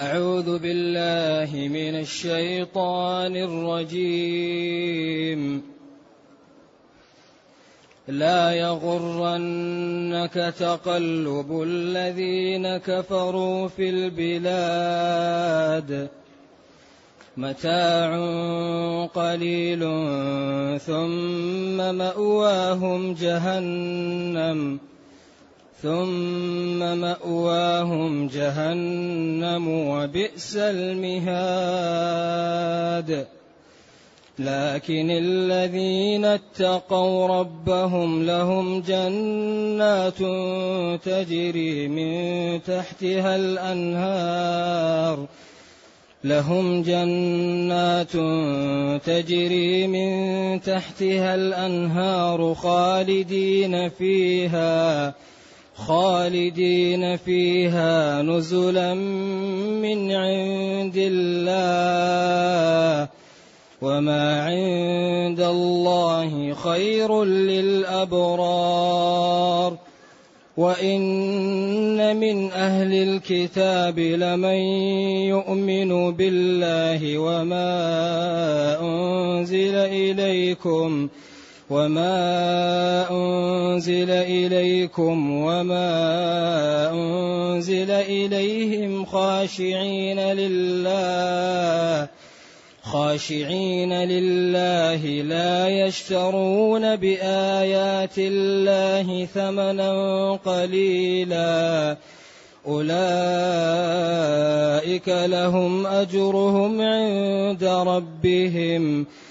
أعوذ 0.00 0.58
بالله 0.58 1.68
من 1.68 1.94
الشيطان 2.00 3.36
الرجيم. 3.36 5.40
لا 8.08 8.52
يغرنك 8.52 10.54
تقلب 10.58 11.62
الذين 11.62 12.76
كفروا 12.76 13.68
في 13.68 13.90
البلاد. 13.90 15.30
متاع 17.36 18.16
قليل 19.06 19.80
ثم 20.78 21.94
مأواهم 21.94 23.14
جهنم. 23.14 24.78
ثم 25.82 26.78
مأواهم 26.78 28.28
جهنم 28.28 29.68
وبئس 29.68 30.56
المهاد. 30.56 32.06
لكن 34.38 35.10
الذين 35.10 36.24
اتقوا 36.24 37.26
ربهم 37.26 38.26
لهم 38.26 38.80
جنات 38.80 40.18
تجري 41.04 41.88
من 41.88 42.62
تحتها 42.62 43.36
الأنهار. 43.36 45.26
لهم 46.24 46.82
جنات 46.82 48.12
تجري 49.06 49.86
من 49.86 50.60
تحتها 50.60 51.34
الأنهار 51.34 52.54
خالدين 52.54 53.88
فيها. 53.88 55.14
خالدين 55.86 57.16
فيها 57.16 58.22
نزلا 58.22 58.94
من 58.94 60.12
عند 60.12 60.94
الله 60.96 63.08
وما 63.82 64.42
عند 64.42 65.40
الله 65.40 66.54
خير 66.54 67.24
للأبرار 67.24 68.90
وإن 70.56 72.16
من 72.16 72.52
أهل 72.52 72.92
الكتاب 72.92 73.98
لمن 73.98 74.60
يؤمن 75.32 76.12
بالله 76.12 77.18
وما 77.18 77.70
أنزل 78.80 79.74
إليكم 79.74 81.08
وما 81.70 83.10
أنزل 83.10 84.10
إليكم 84.10 85.30
وما 85.30 85.90
أنزل 86.92 87.90
إليهم 87.90 89.04
خاشعين 89.04 90.20
لله 90.20 92.08
خاشعين 92.82 93.92
لله 93.92 95.22
لا 95.22 95.68
يشترون 95.68 96.96
بآيات 96.96 98.18
الله 98.18 99.26
ثمنا 99.34 100.32
قليلا 100.44 101.96
أولئك 102.66 102.88
لهم 105.08 105.86
أجرهم 105.86 106.80
عند 106.80 107.64
ربهم 107.64 109.06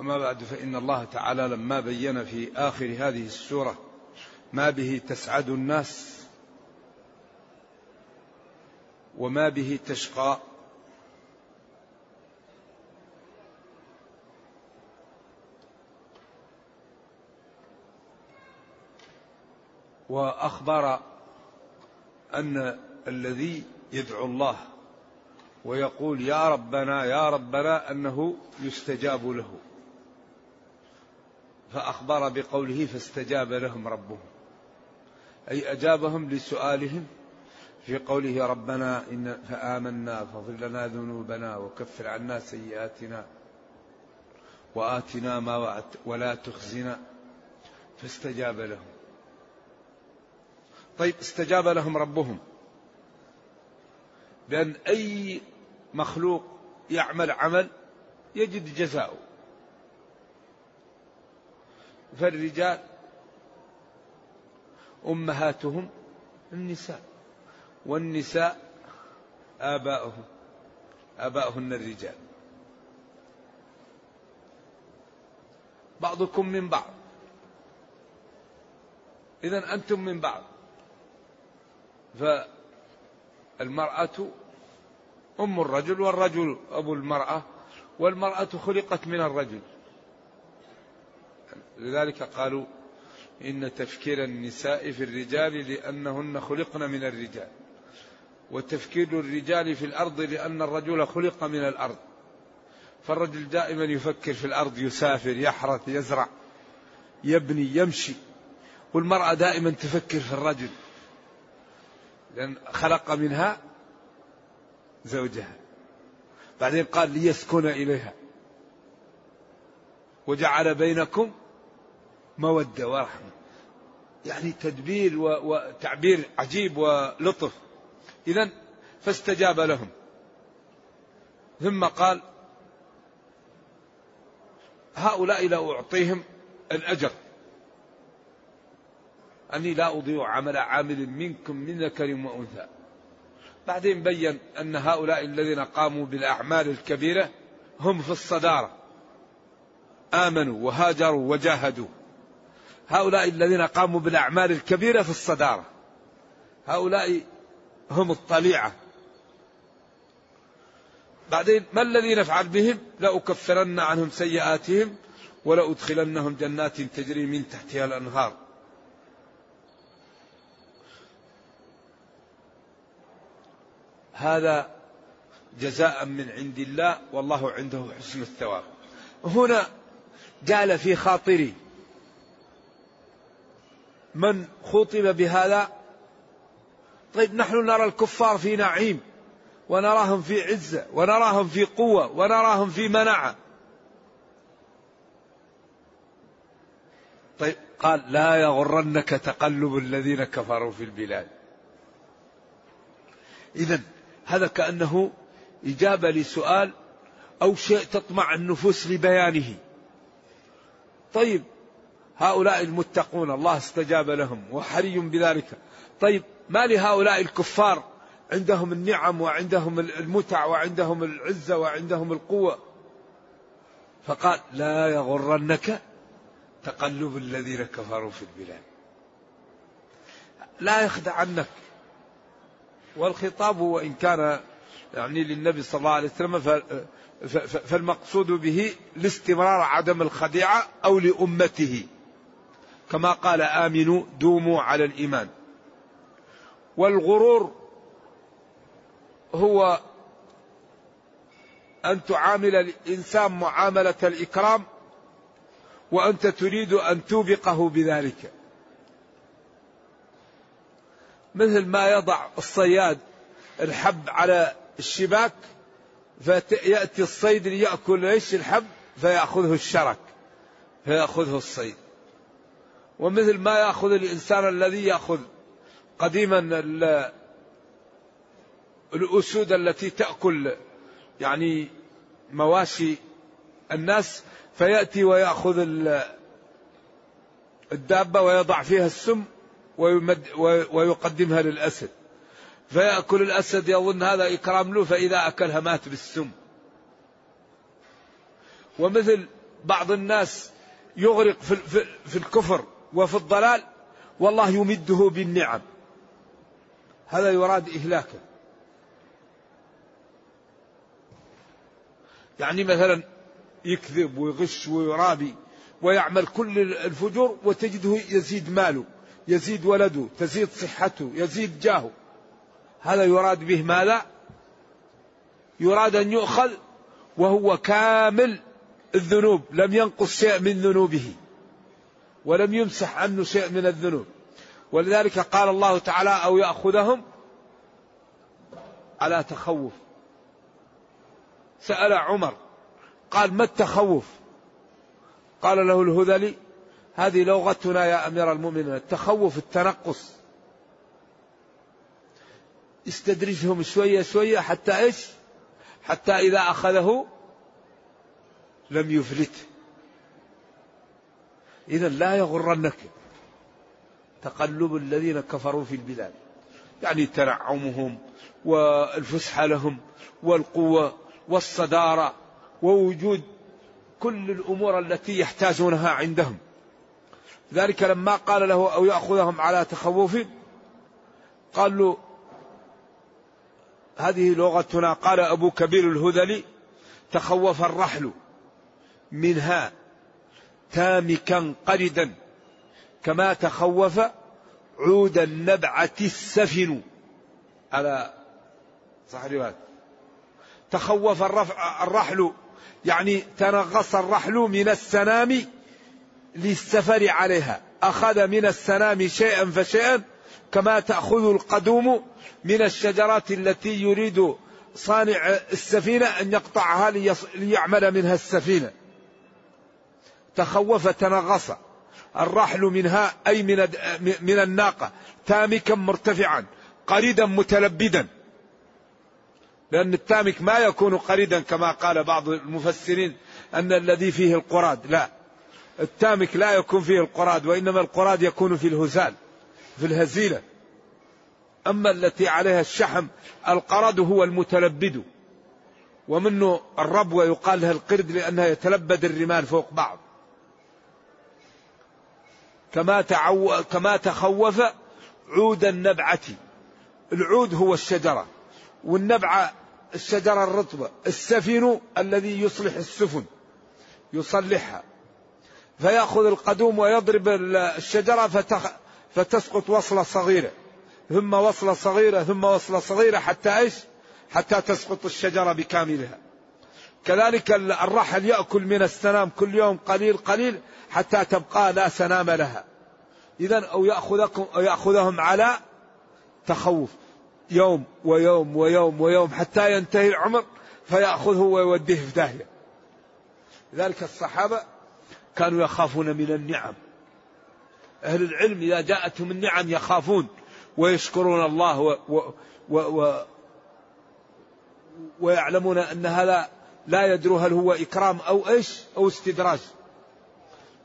أما 0.00 0.18
بعد 0.18 0.44
فإن 0.44 0.76
الله 0.76 1.04
تعالى 1.04 1.48
لما 1.48 1.80
بين 1.80 2.24
في 2.24 2.52
آخر 2.56 2.84
هذه 2.84 3.26
السورة 3.26 3.78
ما 4.52 4.70
به 4.70 5.00
تسعد 5.08 5.48
الناس 5.48 6.24
وما 9.18 9.48
به 9.48 9.78
تشقى. 9.86 10.38
وأخبر 20.08 21.00
أن 22.34 22.78
الذي 23.08 23.64
يدعو 23.92 24.24
الله 24.24 24.56
ويقول 25.64 26.20
يا 26.20 26.48
ربنا 26.48 27.04
يا 27.04 27.28
ربنا 27.30 27.90
أنه 27.90 28.36
يستجاب 28.62 29.30
له. 29.30 29.69
فأخبر 31.72 32.28
بقوله 32.28 32.86
فاستجاب 32.86 33.52
لهم 33.52 33.88
ربهم. 33.88 34.18
أي 35.50 35.72
أجابهم 35.72 36.30
لسؤالهم 36.30 37.06
في 37.86 37.98
قوله 37.98 38.46
ربنا 38.46 39.04
إن 39.10 39.42
فآمنا 39.48 40.24
فاغفر 40.24 40.52
لنا 40.52 40.86
ذنوبنا 40.86 41.56
وكفر 41.56 42.06
عنا 42.08 42.40
سيئاتنا 42.40 43.26
وآتنا 44.74 45.40
ما 45.40 45.56
وعدت 45.56 45.98
ولا 46.06 46.34
تخزنا. 46.34 47.00
فاستجاب 48.02 48.60
لهم. 48.60 48.86
طيب 50.98 51.14
استجاب 51.20 51.68
لهم 51.68 51.96
ربهم. 51.96 52.38
بأن 54.48 54.74
أي 54.88 55.40
مخلوق 55.94 56.44
يعمل 56.90 57.30
عمل 57.30 57.68
يجد 58.34 58.74
جزاؤه. 58.74 59.29
فالرجال 62.18 62.78
أمهاتهم 65.06 65.88
النساء 66.52 67.02
والنساء 67.86 68.70
آباؤهم 69.60 70.24
آباؤهن 71.18 71.72
الرجال. 71.72 72.14
بعضكم 76.00 76.48
من 76.48 76.68
بعض. 76.68 76.90
إذا 79.44 79.74
أنتم 79.74 80.00
من 80.00 80.20
بعض. 80.20 80.42
فالمرأة 83.58 84.28
أم 85.40 85.60
الرجل 85.60 86.00
والرجل 86.00 86.56
أبو 86.72 86.94
المرأة 86.94 87.42
والمرأة 87.98 88.48
خلقت 88.66 89.06
من 89.06 89.20
الرجل. 89.20 89.60
لذلك 91.80 92.22
قالوا 92.22 92.64
إن 93.44 93.74
تفكير 93.74 94.24
النساء 94.24 94.90
في 94.90 95.04
الرجال 95.04 95.72
لأنهن 95.72 96.40
خلقن 96.40 96.90
من 96.90 97.04
الرجال 97.04 97.48
وتفكير 98.50 99.20
الرجال 99.20 99.76
في 99.76 99.84
الأرض 99.84 100.20
لأن 100.20 100.62
الرجل 100.62 101.06
خلق 101.06 101.44
من 101.44 101.68
الأرض. 101.68 101.96
فالرجل 103.06 103.48
دائما 103.48 103.84
يفكر 103.84 104.34
في 104.34 104.44
الأرض 104.44 104.78
يسافر 104.78 105.36
يحرث 105.36 105.80
يزرع 105.88 106.28
يبني 107.24 107.70
يمشي 107.74 108.14
والمرأة 108.94 109.34
دائما 109.34 109.70
تفكر 109.70 110.20
في 110.20 110.32
الرجل 110.32 110.68
لأن 112.36 112.56
خلق 112.72 113.10
منها 113.10 113.58
زوجها. 115.04 115.56
بعدين 116.60 116.84
قال 116.84 117.10
ليسكن 117.10 117.66
إليها. 117.66 118.12
وجعل 120.26 120.74
بينكم 120.74 121.32
مودة 122.40 122.88
ورحمة 122.88 123.30
يعني 124.26 124.52
تدبير 124.52 125.18
وتعبير 125.18 126.20
عجيب 126.38 126.76
ولطف. 126.76 127.52
إذا 128.26 128.50
فاستجاب 129.00 129.60
لهم. 129.60 129.88
ثم 131.60 131.84
قال 131.84 132.20
هؤلاء 134.94 135.48
لا 135.48 135.70
أعطيهم 135.70 136.22
الأجر. 136.72 137.10
أني 139.54 139.74
لا 139.74 139.98
أضيع 139.98 140.28
عمل 140.28 140.56
عامل 140.56 141.10
منكم 141.10 141.56
من 141.56 141.84
ذكر 141.84 142.04
وأنثى. 142.04 142.66
بعدين 143.66 144.02
بين 144.02 144.38
أن 144.60 144.76
هؤلاء 144.76 145.24
الذين 145.24 145.60
قاموا 145.60 146.06
بالأعمال 146.06 146.68
الكبيرة 146.68 147.30
هم 147.80 147.98
في 147.98 148.10
الصدارة. 148.10 148.76
آمنوا 150.14 150.66
وهاجروا 150.66 151.30
وجاهدوا. 151.30 151.99
هؤلاء 152.90 153.28
الذين 153.28 153.62
قاموا 153.62 154.00
بالأعمال 154.00 154.52
الكبيرة 154.52 155.02
في 155.02 155.10
الصدارة. 155.10 155.64
هؤلاء 156.66 157.20
هم 157.90 158.10
الطليعة. 158.10 158.72
بعدين 161.30 161.64
ما 161.72 161.82
الذي 161.82 162.14
نفعل 162.14 162.48
بهم؟ 162.48 162.78
لأكفرن 163.00 163.78
عنهم 163.78 164.10
سيئاتهم 164.10 164.96
ولأدخلنهم 165.44 166.36
جنات 166.40 166.80
تجري 166.80 167.26
من 167.26 167.48
تحتها 167.48 167.84
الأنهار. 167.84 168.36
هذا 174.12 174.70
جزاء 175.60 176.04
من 176.06 176.30
عند 176.30 176.58
الله 176.58 176.98
والله 177.12 177.52
عنده 177.52 177.86
حسن 177.98 178.22
الثواب. 178.22 178.64
هنا 179.24 179.66
جعل 180.46 180.78
في 180.78 180.96
خاطري 180.96 181.54
من 184.14 184.46
خطب 184.64 185.16
بهذا؟ 185.16 185.68
طيب 187.14 187.34
نحن 187.34 187.66
نرى 187.66 187.84
الكفار 187.84 188.38
في 188.38 188.56
نعيم 188.56 189.00
ونراهم 189.68 190.22
في 190.22 190.42
عزة 190.42 190.86
ونراهم 190.92 191.48
في 191.48 191.64
قوة 191.64 192.12
ونراهم 192.12 192.70
في 192.70 192.88
منعة 192.88 193.36
طيب 197.38 197.56
قال 197.78 198.02
لا 198.08 198.36
يغرنك 198.36 199.08
تقلب 199.08 199.76
الذين 199.76 200.24
كفروا 200.24 200.70
في 200.70 200.84
البلاد. 200.84 201.26
إذا 203.56 203.80
هذا 204.26 204.46
كأنه 204.46 205.10
إجابة 205.64 206.10
لسؤال 206.10 206.72
أو 207.42 207.54
شيء 207.54 207.78
تطمع 207.78 208.34
النفوس 208.34 208.86
لبيانه. 208.86 209.54
طيب 211.14 211.42
هؤلاء 212.20 212.60
المتقون 212.60 213.30
الله 213.30 213.56
استجاب 213.56 214.10
لهم 214.10 214.44
وحري 214.52 214.98
بذلك. 214.98 215.48
طيب 216.00 216.22
ما 216.48 216.66
لهؤلاء 216.66 217.20
الكفار؟ 217.20 217.84
عندهم 218.32 218.72
النعم 218.72 219.20
وعندهم 219.20 219.80
المتع 219.80 220.44
وعندهم 220.44 221.04
العزة 221.04 221.58
وعندهم 221.58 222.12
القوة. 222.12 222.58
فقال 224.06 224.40
لا 224.52 224.88
يغرنك 224.88 225.80
تقلب 226.64 227.16
الذين 227.16 227.62
كفروا 227.62 228.10
في 228.10 228.22
البلاد. 228.22 228.62
لا 230.60 230.80
يخدعنك 230.80 231.46
والخطاب 232.96 233.60
وإن 233.60 233.94
كان 233.94 234.40
يعني 234.94 235.24
للنبي 235.24 235.62
صلى 235.62 235.78
الله 235.78 235.90
عليه 235.90 236.10
وسلم 236.10 236.62
فالمقصود 237.46 238.26
به 238.26 238.74
لاستمرار 238.96 239.60
عدم 239.60 240.02
الخديعة 240.02 240.68
أو 240.84 240.98
لأمته. 240.98 241.86
كما 242.90 243.12
قال 243.12 243.42
آمنوا 243.42 244.02
دوموا 244.20 244.62
على 244.62 244.84
الإيمان. 244.84 245.28
والغرور 246.76 247.52
هو 249.34 249.80
أن 251.84 252.04
تعامل 252.04 252.56
الإنسان 252.56 253.32
معاملة 253.32 253.94
الإكرام 254.02 254.64
وأنت 255.92 256.26
تريد 256.26 256.72
أن 256.72 257.06
توبقه 257.06 257.68
بذلك. 257.68 258.32
مثل 261.34 261.66
ما 261.66 261.90
يضع 261.90 262.26
الصياد 262.38 262.98
الحب 263.60 264.08
على 264.08 264.56
الشباك 264.78 265.32
فيأتي 266.20 267.02
الصيد 267.02 267.48
ليأكل 267.48 268.04
إيش 268.04 268.34
الحب؟ 268.34 268.66
فيأخذه 269.00 269.54
الشرك 269.54 269.98
فيأخذه 270.84 271.36
الصيد. 271.36 271.74
ومثل 273.00 273.38
ما 273.38 273.58
يأخذ 273.58 273.92
الإنسان 273.92 274.48
الذي 274.48 274.84
يأخذ 274.84 275.18
قديما 275.98 276.38
الأسود 278.94 279.52
التي 279.52 279.90
تأكل 279.90 280.56
يعني 281.20 281.68
مواشي 282.32 282.96
الناس 283.72 284.22
فيأتي 284.54 285.04
ويأخذ 285.04 285.66
الدابة 287.72 288.20
ويضع 288.20 288.62
فيها 288.62 288.86
السم 288.86 289.24
ويمد 289.78 290.26
ويقدمها 290.72 291.42
للأسد. 291.42 291.88
فيأكل 292.70 293.22
الأسد 293.22 293.68
يظن 293.68 294.02
هذا 294.02 294.34
إكرام 294.34 294.74
له 294.74 294.84
فإذا 294.84 295.26
أكلها 295.26 295.60
مات 295.60 295.88
بالسم. 295.88 296.30
ومثل 298.78 299.26
بعض 299.64 299.92
الناس 299.92 300.50
يغرق 300.96 301.40
في, 301.40 301.56
في 302.06 302.16
الكفر. 302.16 302.64
وفي 302.94 303.14
الضلال 303.14 303.62
والله 304.20 304.48
يمده 304.48 305.10
بالنعم. 305.14 305.60
هذا 307.06 307.30
يراد 307.30 307.68
إهلاكه. 307.68 308.18
يعني 312.40 312.64
مثلا 312.64 313.02
يكذب 313.64 314.18
ويغش 314.18 314.68
ويرابي 314.68 315.34
ويعمل 315.82 316.26
كل 316.26 316.58
الفجور 316.58 317.38
وتجده 317.44 317.96
يزيد 318.10 318.50
ماله 318.50 318.84
يزيد 319.28 319.64
ولده 319.64 320.06
تزيد 320.18 320.48
صحته 320.48 321.10
يزيد 321.14 321.60
جاهه. 321.60 321.90
هذا 322.80 323.04
يراد 323.04 323.44
به 323.44 323.62
ماذا؟ 323.62 324.06
يراد 325.60 325.96
أن 325.96 326.12
يؤخذ 326.12 326.50
وهو 327.18 327.56
كامل 327.56 328.40
الذنوب 328.94 329.42
لم 329.50 329.74
ينقص 329.74 330.20
شيء 330.20 330.40
من 330.40 330.52
ذنوبه. 330.52 331.12
ولم 332.24 332.54
يمسح 332.54 332.98
عنه 332.98 333.24
شيء 333.24 333.50
من 333.50 333.66
الذنوب. 333.66 334.06
ولذلك 334.72 335.18
قال 335.18 335.48
الله 335.48 335.78
تعالى 335.78 336.10
أو 336.10 336.38
يأخذهم 336.38 337.02
على 339.00 339.24
تخوف. 339.28 339.72
سأل 341.60 341.92
عمر 341.92 342.36
قال 343.10 343.34
ما 343.34 343.44
التخوف؟ 343.44 344.04
قال 345.42 345.66
له 345.66 345.82
الهذلي 345.82 346.34
هذه 346.94 347.24
لغتنا 347.24 347.84
يا 347.84 348.06
أمير 348.06 348.32
المؤمنين 348.32 348.74
التخوف 348.74 349.38
التنقص. 349.38 350.10
استدرجهم 352.88 353.62
شوية 353.62 354.02
شوية 354.02 354.38
حتى 354.38 354.78
إيش؟ 354.78 355.06
حتى 355.82 356.12
إذا 356.12 356.38
أخذه 356.38 357.06
لم 358.70 358.90
يفلته. 358.90 359.49
إذا 361.70 361.88
لا 361.88 362.16
يغرنك 362.16 362.76
تقلب 364.22 364.76
الذين 364.76 365.20
كفروا 365.20 365.64
في 365.64 365.74
البلاد. 365.74 366.12
يعني 366.82 367.06
تنعمهم 367.06 367.98
والفسحة 368.44 369.46
لهم 369.46 369.76
والقوة 370.22 370.94
والصدارة 371.28 372.14
ووجود 372.62 373.22
كل 374.00 374.30
الأمور 374.30 374.78
التي 374.78 375.18
يحتاجونها 375.18 375.90
عندهم. 375.90 376.38
ذلك 377.54 377.82
لما 377.82 378.16
قال 378.16 378.48
له 378.48 378.74
أو 378.74 378.84
يأخذهم 378.84 379.40
على 379.40 379.64
تخوف 379.64 380.18
قال 381.54 381.78
له 381.78 381.96
هذه 383.96 384.34
لغتنا 384.34 384.92
قال 384.92 385.20
أبو 385.20 385.50
كبير 385.50 385.90
الهذلي 385.92 386.44
تخوف 387.12 387.64
الرحل 387.64 388.10
منها. 389.12 389.79
تامكا 390.72 391.54
قردا 391.66 392.14
كما 393.04 393.32
تخوف 393.32 394.00
عود 394.78 395.18
النبعة 395.18 395.90
السفن. 396.00 396.80
على 397.72 398.12
صح 399.12 399.24
رواية 399.24 399.54
تخوف 400.70 401.22
الرحل 401.82 402.32
يعني 402.84 403.22
تنغص 403.38 403.94
الرحل 403.94 404.32
من 404.32 404.68
السنام 404.68 405.44
للسفر 406.36 407.08
عليها. 407.08 407.60
أخذ 407.82 408.26
من 408.26 408.46
السنام 408.46 409.08
شيئا 409.08 409.44
فشيئا 409.44 410.02
كما 410.52 410.80
تأخذ 410.80 411.30
القدوم 411.30 412.04
من 412.44 412.62
الشجرات 412.62 413.30
التي 413.30 413.82
يريد 413.82 414.34
صانع 414.74 415.26
السفينة 415.52 416.06
أن 416.06 416.32
يقطعها 416.32 416.90
ليعمل 417.34 417.94
منها 417.94 418.14
السفينة. 418.14 418.70
تخوف 420.40 420.88
تنغص. 420.88 421.50
الرحل 422.16 422.60
منها 422.60 423.14
أي 423.26 423.42
من, 423.42 423.68
من 424.20 424.38
الناقة. 424.38 424.92
تامكا 425.26 425.74
مرتفعا 425.74 426.44
قريدا 426.86 427.26
متلبدا. 427.26 428.06
لأن 429.72 429.94
التامك 429.94 430.42
ما 430.42 430.58
يكون 430.58 430.96
قريدا 430.96 431.40
كما 431.40 431.72
قال 431.72 432.04
بعض 432.04 432.28
المفسرين 432.28 433.16
أن 433.54 433.72
الذي 433.72 434.12
فيه 434.12 434.34
القراد. 434.34 434.86
لا. 434.86 435.08
التامك 435.80 436.36
لا 436.36 436.52
يكون 436.52 436.80
فيه 436.80 437.00
القراد 437.00 437.46
وإنما 437.46 437.80
القراد 437.80 438.22
يكون 438.22 438.56
في 438.56 438.68
الهزال 438.68 439.14
في 439.78 439.86
الهزيلة. 439.86 440.42
أما 441.66 441.90
التي 441.90 442.28
عليها 442.28 442.60
الشحم 442.60 443.06
القرد 443.48 444.00
هو 444.00 444.24
المتلبد. 444.24 445.02
ومنه 446.08 446.60
الربوة 446.78 447.24
يقال 447.24 447.60
لها 447.60 447.72
القرد 447.72 448.10
لأنها 448.10 448.46
يتلبد 448.46 449.04
الرمال 449.04 449.46
فوق 449.46 449.72
بعض. 449.72 449.98
كما 452.72 453.00
تعو... 453.00 453.62
كما 453.72 453.96
تخوف 453.96 454.62
عود 455.28 455.64
النبعة 455.64 456.20
العود 457.12 457.54
هو 457.54 457.74
الشجرة 457.74 458.26
والنبعة 458.84 459.52
الشجرة 459.94 460.44
الرطبة 460.44 460.90
السفن 461.06 461.80
الذي 461.98 462.42
يصلح 462.42 462.76
السفن 462.76 463.24
يصلحها 464.12 464.82
فيأخذ 465.78 466.26
القدوم 466.26 466.78
ويضرب 466.78 467.28
الشجرة 467.78 468.26
فتخ... 468.26 468.70
فتسقط 469.14 469.70
وصلة 469.70 470.02
صغيرة 470.02 470.50
ثم 471.08 471.34
وصلة 471.34 471.74
صغيرة 471.74 472.22
ثم 472.22 472.44
وصلة 472.44 472.80
صغيرة 472.80 473.18
حتى 473.18 473.58
إيش؟ 473.58 473.74
حتى 474.30 474.60
تسقط 474.60 475.04
الشجرة 475.04 475.52
بكاملها. 475.52 476.18
كذلك 477.04 477.50
الرحل 477.52 478.24
يأكل 478.24 478.62
من 478.62 478.82
السنام 478.82 479.30
كل 479.36 479.54
يوم 479.54 479.78
قليل 479.86 480.16
قليل 480.16 480.60
حتى 480.90 481.24
تبقى 481.24 481.72
لا 481.72 481.88
سنام 481.88 482.30
لها. 482.30 482.64
إذا 483.40 483.66
أو 483.66 483.84
يأخذكم 483.84 484.46
أو 484.54 484.60
يأخذهم 484.60 485.20
على 485.20 485.58
تخوف 486.46 486.90
يوم 487.50 487.84
ويوم 488.04 488.56
ويوم 488.56 489.00
ويوم 489.00 489.28
حتى 489.28 489.72
ينتهي 489.72 490.08
العمر 490.08 490.44
فيأخذه 490.86 491.40
ويوديه 491.40 491.94
في 491.94 492.14
داهية. 492.14 492.46
لذلك 493.72 494.02
الصحابة 494.02 494.60
كانوا 495.36 495.64
يخافون 495.64 496.16
من 496.16 496.30
النعم. 496.30 496.74
أهل 498.04 498.22
العلم 498.22 498.60
إذا 498.60 498.80
جاءتهم 498.80 499.30
النعم 499.30 499.70
يخافون 499.70 500.26
ويشكرون 500.76 501.44
الله 501.44 501.80
و 501.80 501.96
و 502.08 502.20
و 502.68 502.78
و 502.78 503.24
ويعلمون 505.20 505.78
أن 505.78 506.06
هذا 506.06 506.48
لا 506.90 507.14
يدروا 507.14 507.40
هل 507.40 507.52
هو 507.52 507.72
إكرام 507.72 508.18
أو 508.28 508.48
إيش 508.48 508.80
أو 508.96 509.08
استدراج. 509.08 509.60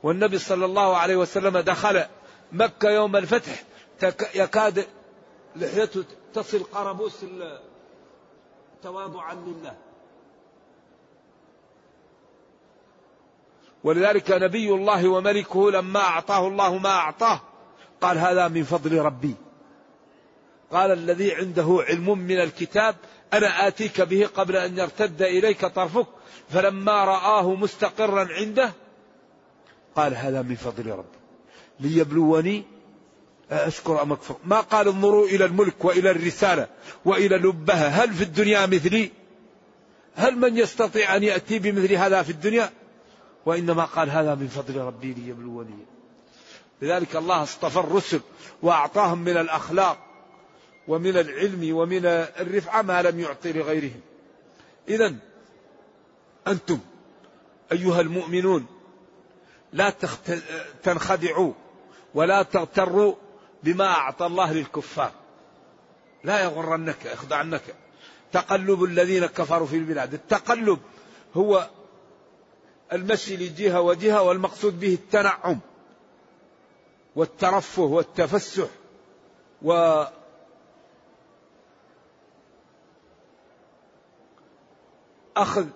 والنبي 0.03 0.37
صلى 0.37 0.65
الله 0.65 0.97
عليه 0.97 1.15
وسلم 1.15 1.57
دخل 1.57 2.05
مكة 2.51 2.89
يوم 2.89 3.15
الفتح 3.15 3.63
يكاد 4.35 4.87
لحيته 5.55 6.03
تصل 6.33 6.63
قربوس 6.63 7.25
تواضعا 8.83 9.33
لله. 9.33 9.77
ولذلك 13.83 14.31
نبي 14.31 14.69
الله 14.69 15.07
وملكه 15.07 15.71
لما 15.71 15.99
أعطاه 15.99 16.47
الله 16.47 16.77
ما 16.77 16.89
أعطاه 16.89 17.41
قال 18.01 18.17
هذا 18.17 18.47
من 18.47 18.63
فضل 18.63 18.99
ربي. 18.99 19.35
قال 20.75 20.91
الذي 20.91 21.35
عنده 21.35 21.83
علم 21.89 22.19
من 22.19 22.39
الكتاب 22.39 22.95
أنا 23.33 23.67
آتيك 23.67 24.01
به 24.01 24.27
قبل 24.35 24.55
أن 24.55 24.77
يرتد 24.77 25.21
إليك 25.21 25.65
طرفك 25.65 26.07
فلما 26.49 27.05
رآه 27.05 27.55
مستقرا 27.55 28.27
عنده 28.33 28.73
قال 29.95 30.15
هذا 30.15 30.41
من 30.41 30.55
فضل 30.55 30.91
ربي 30.91 31.17
ليبلوني 31.79 32.63
أشكر 33.51 34.01
أم 34.01 34.11
أكفر. 34.11 34.35
ما 34.45 34.59
قال 34.59 34.87
انظروا 34.87 35.27
إلى 35.27 35.45
الملك 35.45 35.85
وإلى 35.85 36.11
الرسالة 36.11 36.67
وإلى 37.05 37.37
لبها 37.37 37.87
هل 37.87 38.13
في 38.13 38.23
الدنيا 38.23 38.65
مثلي؟ 38.65 39.11
هل 40.15 40.37
من 40.37 40.57
يستطيع 40.57 41.15
أن 41.15 41.23
يأتي 41.23 41.59
بمثل 41.59 41.93
هذا 41.93 42.21
في 42.21 42.29
الدنيا؟ 42.29 42.69
وإنما 43.45 43.85
قال 43.85 44.09
هذا 44.09 44.35
من 44.35 44.47
فضل 44.47 44.77
ربي 44.77 45.13
ليبلوني. 45.13 45.85
لذلك 46.81 47.15
الله 47.15 47.43
اصطفى 47.43 47.79
الرسل 47.79 48.19
وأعطاهم 48.61 49.19
من 49.19 49.37
الأخلاق 49.37 50.04
ومن 50.87 51.17
العلم 51.17 51.75
ومن 51.75 52.05
الرفعة 52.39 52.81
ما 52.81 53.01
لم 53.01 53.19
يعطي 53.19 53.53
لغيرهم. 53.53 54.01
إذا 54.89 55.15
أنتم 56.47 56.79
أيها 57.71 58.01
المؤمنون 58.01 58.65
لا 59.73 59.93
تنخدعوا 60.83 61.53
ولا 62.13 62.43
تغتروا 62.43 63.15
بما 63.63 63.85
أعطى 63.85 64.25
الله 64.25 64.53
للكفار. 64.53 65.11
لا 66.23 66.43
يغرنك 66.43 67.05
يخدعنك. 67.05 67.63
تقلب 68.31 68.83
الذين 68.83 69.25
كفروا 69.25 69.67
في 69.67 69.75
البلاد. 69.75 70.13
التقلب 70.13 70.79
هو 71.35 71.69
المشي 72.93 73.37
لجهة 73.37 73.81
وجهة 73.81 74.21
والمقصود 74.21 74.79
به 74.79 74.93
التنعم 74.93 75.59
والترفه 77.15 77.81
والتفسح 77.81 78.67
و 79.61 80.03
أخذ 85.37 85.67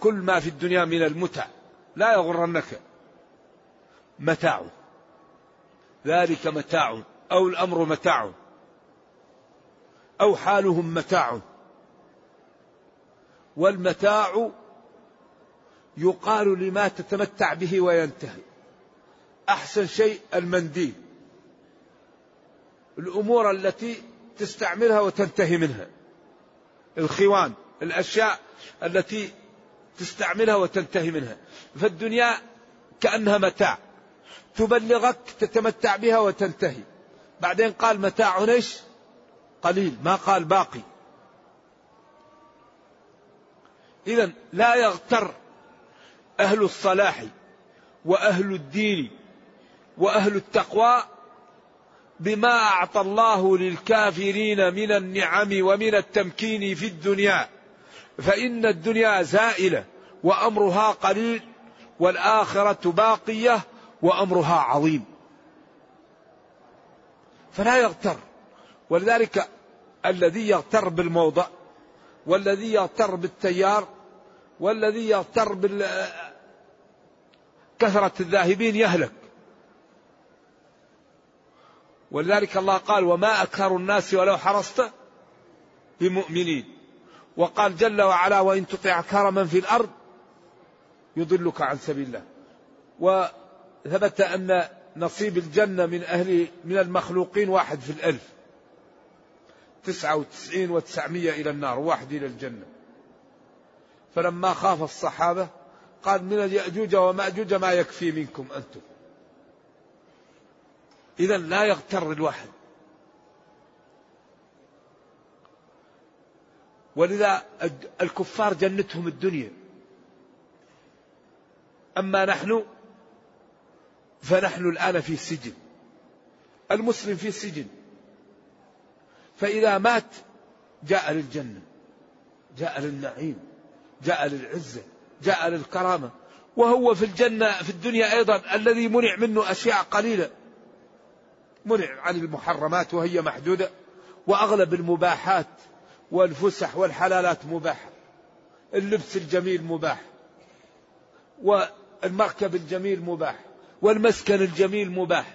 كل 0.00 0.14
ما 0.14 0.40
في 0.40 0.48
الدنيا 0.48 0.84
من 0.84 1.02
المتع. 1.02 1.46
لا 1.96 2.12
يغرنك 2.12 2.80
متاع. 4.18 4.62
ذلك 6.06 6.46
متاع 6.46 7.02
أو 7.32 7.48
الأمر 7.48 7.84
متاع 7.84 8.30
أو 10.20 10.36
حالهم 10.36 10.94
متاع. 10.94 11.40
والمتاع 13.56 14.50
يقال 15.96 16.58
لما 16.58 16.88
تتمتع 16.88 17.54
به 17.54 17.80
وينتهي. 17.80 18.42
أحسن 19.48 19.86
شيء 19.86 20.20
المنديل. 20.34 20.94
الأمور 22.98 23.50
التي 23.50 24.02
تستعملها 24.38 25.00
وتنتهي 25.00 25.56
منها. 25.56 25.86
الخوان 26.98 27.52
الأشياء 27.82 28.38
التي 28.82 29.30
تستعملها 29.98 30.54
وتنتهي 30.54 31.10
منها. 31.10 31.36
فالدنيا 31.80 32.30
كأنها 33.00 33.38
متاع. 33.38 33.78
تبلغك 34.56 35.18
تتمتع 35.38 35.96
بها 35.96 36.18
وتنتهي. 36.18 36.82
بعدين 37.40 37.72
قال 37.72 38.00
متاع 38.00 38.38
إيش؟ 38.38 38.76
قليل. 39.62 39.96
ما 40.04 40.14
قال 40.14 40.44
باقي. 40.44 40.80
إذا 44.06 44.30
لا 44.52 44.74
يغتر 44.74 45.34
أهل 46.40 46.62
الصلاح 46.62 47.24
وأهل 48.04 48.54
الدين 48.54 49.10
وأهل 49.98 50.36
التقوى 50.36 51.02
بما 52.20 52.52
أعطى 52.52 53.00
الله 53.00 53.58
للكافرين 53.58 54.74
من 54.74 54.92
النعم 54.92 55.48
ومن 55.52 55.94
التمكين 55.94 56.74
في 56.74 56.86
الدنيا. 56.86 57.55
فإن 58.18 58.66
الدنيا 58.66 59.22
زائلة 59.22 59.84
وأمرها 60.24 60.90
قليل 60.90 61.42
والآخرة 62.00 62.90
باقية 62.90 63.60
وأمرها 64.02 64.54
عظيم. 64.54 65.04
فلا 67.52 67.76
يغتر. 67.76 68.16
ولذلك 68.90 69.48
الذي 70.06 70.48
يغتر 70.48 70.88
بالموضع 70.88 71.46
والذي 72.26 72.72
يغتر 72.72 73.14
بالتيار 73.14 73.88
والذي 74.60 75.08
يغتر 75.08 75.52
بال 75.52 75.86
كثرة 77.78 78.12
الذاهبين 78.20 78.76
يهلك. 78.76 79.12
ولذلك 82.10 82.56
الله 82.56 82.76
قال 82.76 83.04
وما 83.04 83.42
أكثر 83.42 83.76
الناس 83.76 84.14
ولو 84.14 84.36
حرصت 84.36 84.90
بمؤمنين. 86.00 86.75
وقال 87.36 87.76
جل 87.76 88.02
وعلا 88.02 88.40
وإن 88.40 88.66
تطع 88.66 88.98
أكثر 88.98 89.30
من 89.30 89.46
في 89.46 89.58
الأرض 89.58 89.90
يضلك 91.16 91.62
عن 91.62 91.78
سبيل 91.78 92.06
الله. 92.06 92.22
وثبت 93.00 94.20
أن 94.20 94.68
نصيب 94.96 95.38
الجنة 95.38 95.86
من 95.86 96.02
أهل 96.02 96.48
من 96.64 96.78
المخلوقين 96.78 97.48
واحد 97.48 97.80
في 97.80 97.90
الألف. 97.90 98.28
تسعة 99.84 100.16
وتسعين 100.16 100.70
وتسعمية 100.70 101.30
إلى 101.30 101.50
النار 101.50 101.78
واحد 101.78 102.12
إلى 102.12 102.26
الجنة. 102.26 102.66
فلما 104.14 104.54
خاف 104.54 104.82
الصحابة 104.82 105.48
قال 106.02 106.24
من 106.24 106.44
اليأجوج 106.44 106.96
ومأجوج 106.96 107.54
ما 107.54 107.72
يكفي 107.72 108.12
منكم 108.12 108.46
أنتم. 108.56 108.80
إذا 111.20 111.38
لا 111.38 111.64
يغتر 111.64 112.12
الواحد. 112.12 112.48
ولذا 116.96 117.42
الكفار 118.00 118.54
جنتهم 118.54 119.08
الدنيا. 119.08 119.50
أما 121.98 122.24
نحن 122.24 122.64
فنحن 124.22 124.68
الآن 124.68 125.00
في 125.00 125.16
سجن. 125.16 125.52
المسلم 126.70 127.16
في 127.16 127.30
سجن. 127.30 127.66
فإذا 129.36 129.78
مات 129.78 130.14
جاء 130.82 131.12
للجنة 131.12 131.60
جاء 132.58 132.80
للنعيم 132.80 133.38
جاء 134.04 134.26
للعزة 134.26 134.82
جاء 135.22 135.48
للكرامة. 135.48 136.10
وهو 136.56 136.94
في 136.94 137.04
الجنة 137.04 137.52
في 137.52 137.70
الدنيا 137.70 138.12
أيضا 138.12 138.42
الذي 138.54 138.88
منع 138.88 139.16
منه 139.16 139.50
أشياء 139.50 139.82
قليلة. 139.82 140.30
منع 141.64 142.00
عن 142.00 142.16
المحرمات 142.16 142.94
وهي 142.94 143.20
محدودة. 143.20 143.70
وأغلب 144.26 144.74
المباحات 144.74 145.46
والفسح 146.10 146.76
والحلالات 146.76 147.44
مباحة 147.44 147.90
اللبس 148.74 149.16
الجميل 149.16 149.64
مباح. 149.64 150.00
والمركب 151.42 152.54
الجميل 152.54 153.00
مباح. 153.00 153.38
والمسكن 153.82 154.34
الجميل 154.34 154.90
مباح. 154.90 155.34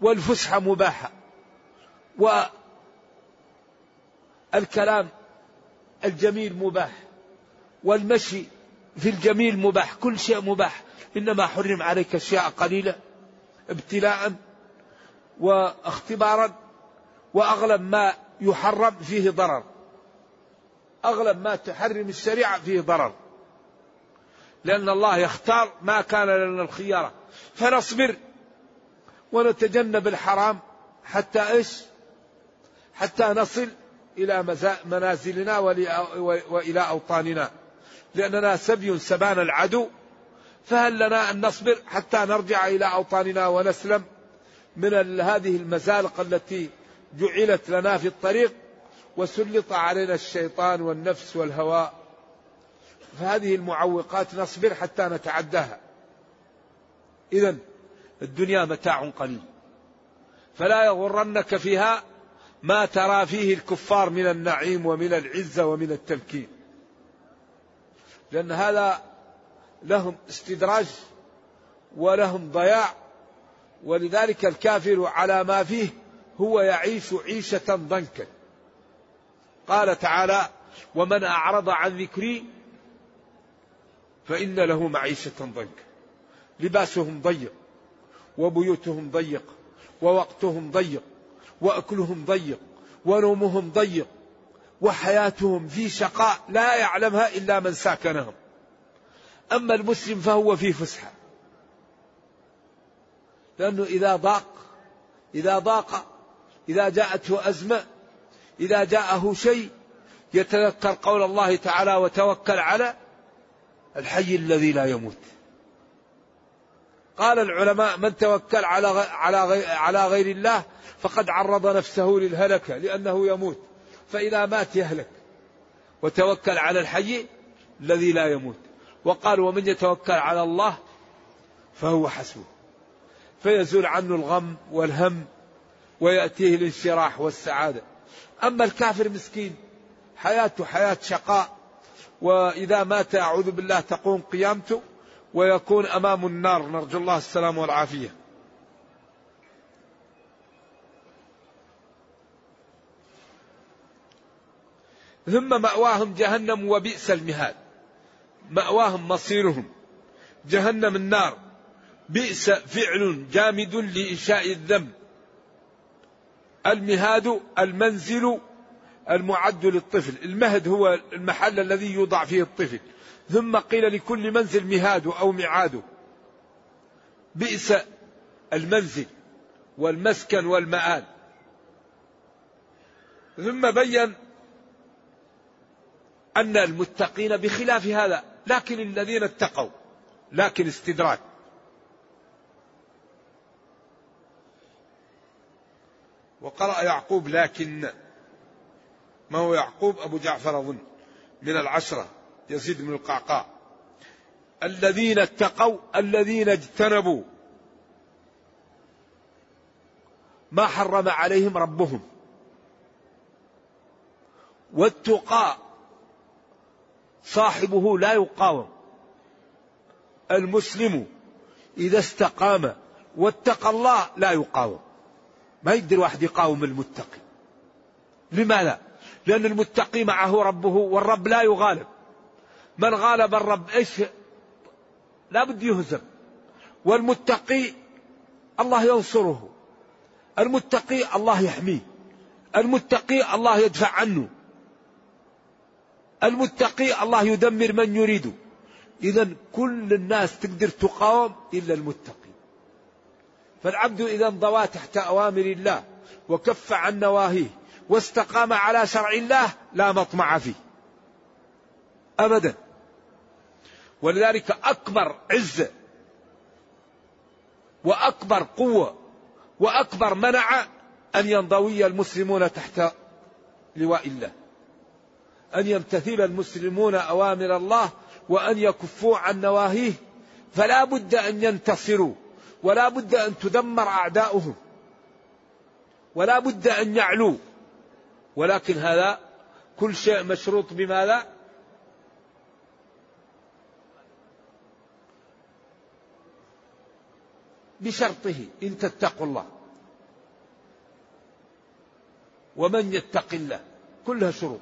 والفسحة 0.00 0.60
مباحة. 0.60 1.12
والكلام 4.52 5.08
الجميل 6.04 6.56
مباح. 6.56 6.92
والمشي 7.84 8.44
في 8.96 9.08
الجميل 9.08 9.58
مباح. 9.58 9.94
كل 9.94 10.18
شيء 10.18 10.40
مباح. 10.40 10.82
إنما 11.16 11.46
حرم 11.46 11.82
عليك 11.82 12.14
أشياء 12.14 12.48
قليلة 12.48 12.94
ابتلاء 13.70 14.32
واختبارا 15.40 16.54
وأغلب 17.34 17.80
ما 17.80 18.12
يحرم 18.40 18.94
فيه 18.94 19.30
ضرر. 19.30 19.64
أغلب 21.04 21.42
ما 21.42 21.56
تحرم 21.56 22.08
الشريعة 22.08 22.60
فيه 22.60 22.80
ضرر. 22.80 23.12
لأن 24.64 24.88
الله 24.88 25.16
يختار 25.16 25.72
ما 25.82 26.00
كان 26.00 26.28
لنا 26.28 26.62
الخيارة. 26.62 27.12
فنصبر 27.54 28.16
ونتجنب 29.32 30.08
الحرام 30.08 30.58
حتى 31.04 31.50
إيش؟ 31.50 31.82
حتى 32.94 33.24
نصل 33.24 33.68
إلى 34.18 34.56
منازلنا 34.84 35.58
وإلى 36.50 36.80
أوطاننا. 36.80 37.50
لأننا 38.14 38.56
سبي 38.56 38.98
سبان 38.98 39.38
العدو. 39.38 39.88
فهل 40.64 40.98
لنا 40.98 41.30
أن 41.30 41.46
نصبر 41.46 41.78
حتى 41.86 42.16
نرجع 42.16 42.66
إلى 42.66 42.84
أوطاننا 42.84 43.46
ونسلم؟ 43.46 44.04
من 44.76 45.20
هذه 45.20 45.56
المزالق 45.56 46.20
التي 46.20 46.70
جعلت 47.18 47.70
لنا 47.70 47.98
في 47.98 48.08
الطريق 48.08 48.52
وسلط 49.16 49.72
علينا 49.72 50.14
الشيطان 50.14 50.80
والنفس 50.80 51.36
والهواء. 51.36 51.94
فهذه 53.20 53.54
المعوقات 53.54 54.34
نصبر 54.34 54.74
حتى 54.74 55.02
نتعداها. 55.02 55.78
إذا 57.32 57.56
الدنيا 58.22 58.64
متاع 58.64 59.10
قليل. 59.10 59.42
فلا 60.54 60.84
يغرنك 60.84 61.56
فيها 61.56 62.02
ما 62.62 62.86
ترى 62.86 63.26
فيه 63.26 63.54
الكفار 63.54 64.10
من 64.10 64.26
النعيم 64.26 64.86
ومن 64.86 65.12
العزة 65.12 65.66
ومن 65.66 65.92
التمكين. 65.92 66.48
لأن 68.32 68.52
هذا 68.52 69.02
لهم 69.82 70.16
استدراج 70.28 70.86
ولهم 71.96 72.50
ضياع 72.52 72.94
ولذلك 73.84 74.44
الكافر 74.44 75.04
على 75.06 75.44
ما 75.44 75.64
فيه 75.64 75.88
هو 76.40 76.60
يعيش 76.60 77.12
عيشة 77.12 77.74
ضنكا. 77.74 78.26
قال 79.68 79.98
تعالى 79.98 80.48
ومن 80.94 81.24
أعرض 81.24 81.68
عن 81.68 81.98
ذكري 81.98 82.44
فإن 84.28 84.60
له 84.60 84.88
معيشة 84.88 85.32
ضنكا. 85.40 85.86
لباسهم 86.60 87.20
ضيق 87.22 87.52
وبيوتهم 88.38 89.10
ضيق 89.10 89.42
ووقتهم 90.02 90.70
ضيق 90.70 91.02
وأكلهم 91.60 92.24
ضيق 92.24 92.58
ونومهم 93.04 93.70
ضيق 93.70 94.06
وحياتهم 94.80 95.68
في 95.68 95.88
شقاء 95.88 96.38
لا 96.48 96.76
يعلمها 96.76 97.36
إلا 97.36 97.60
من 97.60 97.72
ساكنهم. 97.72 98.32
أما 99.52 99.74
المسلم 99.74 100.20
فهو 100.20 100.56
في 100.56 100.72
فسحة. 100.72 101.15
لأنه 103.58 103.84
إذا 103.84 104.16
ضاق 104.16 104.44
إذا 105.34 105.58
ضاق 105.58 106.04
إذا 106.68 106.88
جاءته 106.88 107.48
أزمة 107.48 107.84
إذا 108.60 108.84
جاءه 108.84 109.32
شيء 109.34 109.70
يتذكر 110.34 110.96
قول 111.02 111.22
الله 111.22 111.56
تعالى 111.56 111.94
وتوكل 111.94 112.58
على 112.58 112.94
الحي 113.96 114.36
الذي 114.36 114.72
لا 114.72 114.86
يموت. 114.86 115.16
قال 117.18 117.38
العلماء 117.38 117.98
من 117.98 118.16
توكل 118.16 118.64
على 118.64 118.88
على 119.10 119.66
على 119.66 120.06
غير 120.06 120.26
الله 120.26 120.62
فقد 121.00 121.30
عرض 121.30 121.76
نفسه 121.76 122.06
للهلكة 122.06 122.76
لأنه 122.76 123.26
يموت. 123.26 123.58
فإذا 124.12 124.46
مات 124.46 124.76
يهلك. 124.76 125.08
وتوكل 126.02 126.58
على 126.58 126.80
الحي 126.80 127.26
الذي 127.80 128.12
لا 128.12 128.32
يموت. 128.32 128.56
وقال 129.04 129.40
ومن 129.40 129.66
يتوكل 129.68 130.12
على 130.12 130.42
الله 130.42 130.78
فهو 131.74 132.08
حسبه. 132.08 132.44
فيزول 133.42 133.86
عنه 133.86 134.14
الغم 134.14 134.56
والهم 134.72 135.24
ويأتيه 136.00 136.54
الانشراح 136.54 137.20
والسعادة 137.20 137.82
أما 138.42 138.64
الكافر 138.64 139.08
مسكين 139.08 139.54
حياته 140.16 140.64
حياة 140.64 140.98
شقاء 141.02 141.56
وإذا 142.22 142.84
مات 142.84 143.14
أعوذ 143.14 143.50
بالله 143.50 143.80
تقوم 143.80 144.20
قيامته 144.20 144.82
ويكون 145.34 145.86
أمام 145.86 146.26
النار 146.26 146.62
نرجو 146.66 146.98
الله 146.98 147.16
السلام 147.16 147.58
والعافية. 147.58 148.14
ثم 155.26 155.62
مأواهم 155.62 156.14
جهنم 156.14 156.68
وبئس 156.68 157.10
المهاد. 157.10 157.54
مأواهم 158.50 159.08
مصيرهم 159.08 159.64
جهنم 160.48 160.96
النار 160.96 161.45
بئس 162.08 162.50
فعل 162.50 163.26
جامد 163.32 163.74
لإنشاء 163.74 164.52
الذنب. 164.52 164.90
المهاد 166.66 167.40
المنزل 167.58 168.40
المعد 169.10 169.66
للطفل، 169.66 170.24
المهد 170.24 170.68
هو 170.68 171.00
المحل 171.12 171.60
الذي 171.60 171.92
يوضع 171.92 172.24
فيه 172.24 172.42
الطفل. 172.42 172.80
ثم 173.30 173.56
قيل 173.56 173.94
لكل 173.94 174.32
منزل 174.32 174.66
مهاد 174.66 175.06
أو 175.06 175.32
معاد. 175.32 175.82
بئس 177.34 177.74
المنزل 178.52 179.06
والمسكن 179.78 180.46
والمآل. 180.46 181.04
ثم 183.36 183.70
بين 183.70 184.14
أن 186.36 186.56
المتقين 186.56 187.36
بخلاف 187.36 187.86
هذا. 187.86 188.24
لكن 188.46 188.80
الذين 188.80 189.22
اتقوا 189.22 189.70
لكن 190.32 190.66
استدراك. 190.66 191.20
وقرأ 196.46 196.82
يعقوب 196.82 197.28
لكن 197.28 197.90
ما 199.30 199.38
هو 199.38 199.54
يعقوب؟ 199.54 199.98
أبو 199.98 200.18
جعفر 200.18 200.58
أظن 200.58 200.78
من 201.42 201.56
العشرة 201.56 202.06
يزيد 202.50 202.82
بن 202.82 202.92
القعقاع. 202.92 203.46
الذين 204.62 205.18
اتقوا 205.18 205.78
الذين 205.96 206.48
اجتنبوا. 206.48 207.22
ما 210.52 210.66
حرم 210.66 211.08
عليهم 211.08 211.56
ربهم. 211.56 212.00
والتقى 214.74 215.56
صاحبه 217.24 217.98
لا 217.98 218.12
يقاوم. 218.12 218.68
المسلم 220.30 221.06
إذا 221.78 221.98
استقام 221.98 222.76
واتقى 223.16 223.70
الله 223.70 224.10
لا 224.16 224.32
يقاوم. 224.32 224.85
ما 225.62 225.72
يقدر 225.72 226.00
واحد 226.00 226.22
يقاوم 226.22 226.64
المتقي. 226.64 227.18
لماذا؟ 228.32 228.80
لأن 229.26 229.46
المتقي 229.46 230.04
معه 230.04 230.42
ربه 230.42 230.68
والرب 230.68 231.28
لا 231.28 231.42
يغالب. 231.42 231.86
من 232.78 232.94
غالب 232.94 233.34
الرب 233.34 233.70
إيش؟ 233.70 234.02
لا 235.30 235.44
بد 235.44 235.62
يهزم. 235.62 236.00
والمتقي 236.84 237.72
الله 238.60 238.84
ينصره. 238.84 239.48
المتقي 240.38 241.16
الله 241.16 241.40
يحميه. 241.40 241.86
المتقي 242.56 243.34
الله 243.34 243.58
يدفع 243.58 243.92
عنه. 243.92 244.28
المتقي 246.22 247.02
الله 247.02 247.22
يدمر 247.22 247.72
من 247.72 247.96
يريده 247.96 248.32
إذا 249.02 249.28
كل 249.52 249.92
الناس 249.92 250.38
تقدر 250.38 250.68
تقاوم 250.68 251.34
إلا 251.54 251.74
المتقي. 251.74 252.25
فالعبد 253.62 254.00
إذا 254.00 254.28
انضوى 254.28 254.66
تحت 254.66 254.96
أوامر 254.96 255.40
الله 255.40 255.84
وكف 256.28 256.72
عن 256.72 256.98
نواهيه 256.98 257.48
واستقام 257.88 258.52
على 258.52 258.86
شرع 258.86 259.10
الله 259.10 259.48
لا 259.72 259.92
مطمع 259.92 260.38
فيه. 260.38 260.54
أبدا. 262.18 262.54
ولذلك 264.02 264.50
أكبر 264.64 265.16
عزة 265.30 265.68
وأكبر 267.84 268.46
قوة 268.56 268.98
وأكبر 269.60 270.14
منع 270.14 270.66
أن 271.14 271.28
ينضوي 271.28 271.86
المسلمون 271.86 272.52
تحت 272.52 272.92
لواء 273.76 274.06
الله. 274.06 274.32
أن 275.54 275.66
يمتثل 275.66 276.20
المسلمون 276.20 276.94
أوامر 276.94 277.56
الله 277.56 277.90
وأن 278.28 278.58
يكفوا 278.58 279.18
عن 279.18 279.40
نواهيه. 279.40 279.92
فلا 280.54 280.84
بد 280.84 281.14
أن 281.14 281.44
ينتصروا. 281.44 282.14
ولا 282.66 282.88
بد 282.88 283.14
أن 283.14 283.38
تدمر 283.38 283.82
أعداؤهم. 283.82 284.54
ولا 286.14 286.38
بد 286.38 286.68
أن 286.68 286.96
يعلوا 286.96 287.36
ولكن 288.36 288.74
هذا 288.74 289.18
كل 289.80 289.94
شيء 289.94 290.22
مشروط 290.22 290.72
بماذا؟ 290.72 291.26
بشرطه. 297.80 298.44
إن 298.62 298.78
تتقوا 298.78 299.26
الله. 299.26 299.46
ومن 302.56 302.92
يتق 302.92 303.30
الله. 303.32 303.60
كلها 304.06 304.30
شروط. 304.30 304.60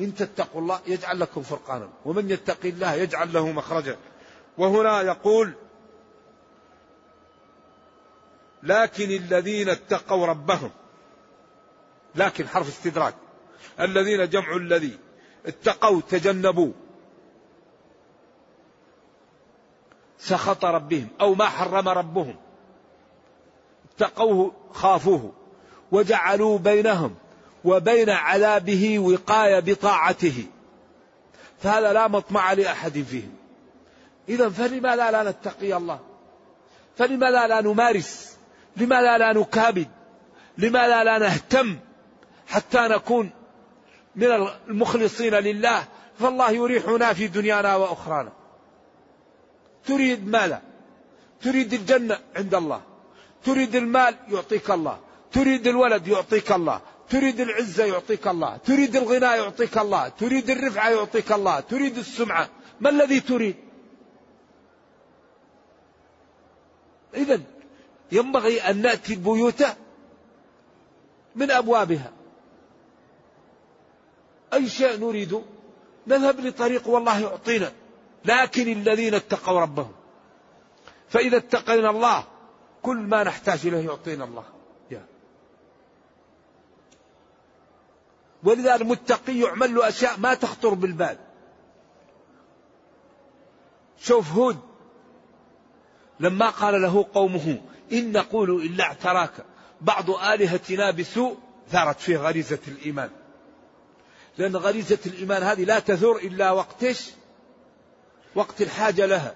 إن 0.00 0.14
تتقوا 0.14 0.60
الله 0.60 0.80
يجعل 0.86 1.20
لكم 1.20 1.42
فرقانا. 1.42 1.88
ومن 2.04 2.30
يتق 2.30 2.64
الله 2.64 2.94
يجعل 2.94 3.32
له 3.32 3.52
مخرجا. 3.52 3.96
وهنا 4.58 5.02
يقول 5.02 5.52
لكن 8.62 9.10
الذين 9.10 9.68
اتقوا 9.68 10.26
ربهم 10.26 10.70
لكن 12.14 12.48
حرف 12.48 12.68
استدراك 12.68 13.14
الذين 13.80 14.28
جمعوا 14.28 14.58
الذي 14.58 14.98
اتقوا 15.46 16.00
تجنبوا 16.08 16.72
سخط 20.18 20.64
ربهم 20.64 21.08
أو 21.20 21.34
ما 21.34 21.44
حرم 21.44 21.88
ربهم 21.88 22.36
اتقوه 23.94 24.52
خافوه 24.72 25.32
وجعلوا 25.92 26.58
بينهم 26.58 27.14
وبين 27.64 28.10
عذابه 28.10 28.98
وقاية 28.98 29.60
بطاعته 29.60 30.46
فهذا 31.62 31.92
لا 31.92 32.08
مطمع 32.08 32.52
لأحد 32.52 32.98
فيه. 33.02 33.28
اذا 34.28 34.48
فلماذا 34.48 35.10
لا 35.10 35.30
نتقي 35.30 35.76
الله؟ 35.76 36.00
فلماذا 36.96 37.46
لا 37.46 37.60
نمارس؟ 37.60 38.36
لماذا 38.76 39.18
لا 39.18 39.32
نكابد 39.32 39.88
لماذا 40.58 41.04
لا 41.04 41.18
نهتم 41.18 41.78
حتى 42.46 42.78
نكون 42.78 43.30
من 44.16 44.26
المخلصين 44.68 45.34
لله 45.34 45.84
فالله 46.18 46.50
يريحنا 46.50 47.12
في 47.12 47.26
دنيانا 47.28 47.76
وأخرانا. 47.76 48.32
تريد 49.86 50.28
ماذا 50.28 50.62
تريد 51.42 51.72
الجنة 51.72 52.18
عند 52.36 52.54
الله 52.54 52.82
تريد 53.44 53.76
المال 53.76 54.14
يعطيك 54.28 54.70
الله 54.70 54.98
تريد 55.32 55.66
الولد 55.66 56.08
يعطيك 56.08 56.52
الله 56.52 56.80
تريد 57.08 57.40
العزة 57.40 57.84
يعطيك 57.84 58.28
الله 58.28 58.56
تريد 58.56 58.96
الغنى 58.96 59.24
يعطيك 59.24 59.78
الله 59.78 60.08
تريد 60.08 60.50
الرفعة 60.50 60.90
يعطيك 60.90 61.32
الله 61.32 61.60
تريد 61.60 61.98
السمعة. 61.98 62.48
ما 62.80 62.90
الذي 62.90 63.20
تريد؟ 63.20 63.56
إذا 67.14 67.40
ينبغي 68.12 68.60
أن 68.60 68.82
نأتي 68.82 69.14
البيوت 69.14 69.64
من 71.34 71.50
أبوابها. 71.50 72.12
أي 74.52 74.68
شيء 74.68 75.00
نريد 75.00 75.42
نذهب 76.06 76.40
لطريق 76.40 76.88
والله 76.88 77.20
يعطينا 77.20 77.72
لكن 78.24 78.72
الذين 78.72 79.14
اتقوا 79.14 79.60
ربهم. 79.60 79.92
فإذا 81.08 81.36
اتقينا 81.36 81.90
الله 81.90 82.24
كل 82.82 82.96
ما 82.96 83.24
نحتاج 83.24 83.66
إليه 83.66 83.86
يعطينا 83.86 84.24
الله. 84.24 84.44
يا. 84.90 85.04
ولذا 88.44 88.74
المتقي 88.74 89.38
يعمل 89.38 89.74
له 89.74 89.88
أشياء 89.88 90.18
ما 90.18 90.34
تخطر 90.34 90.74
بالبال. 90.74 91.18
شوف 93.98 94.32
هود 94.32 94.58
لما 96.20 96.50
قال 96.50 96.82
له 96.82 97.06
قومه 97.14 97.60
إن 97.92 98.12
نقول 98.12 98.50
إلا 98.50 98.84
اعتراك. 98.84 99.32
بعض 99.80 100.10
آلهتنا 100.10 100.90
بسوء 100.90 101.36
ثارت 101.70 102.00
فيه 102.00 102.16
غريزة 102.16 102.58
الإيمان. 102.68 103.10
لأن 104.38 104.56
غريزة 104.56 104.98
الإيمان 105.06 105.42
هذه 105.42 105.64
لا 105.64 105.78
تثور 105.78 106.16
إلا 106.16 106.50
وقتش 106.50 107.10
وقت 108.34 108.62
الحاجة 108.62 109.06
لها. 109.06 109.34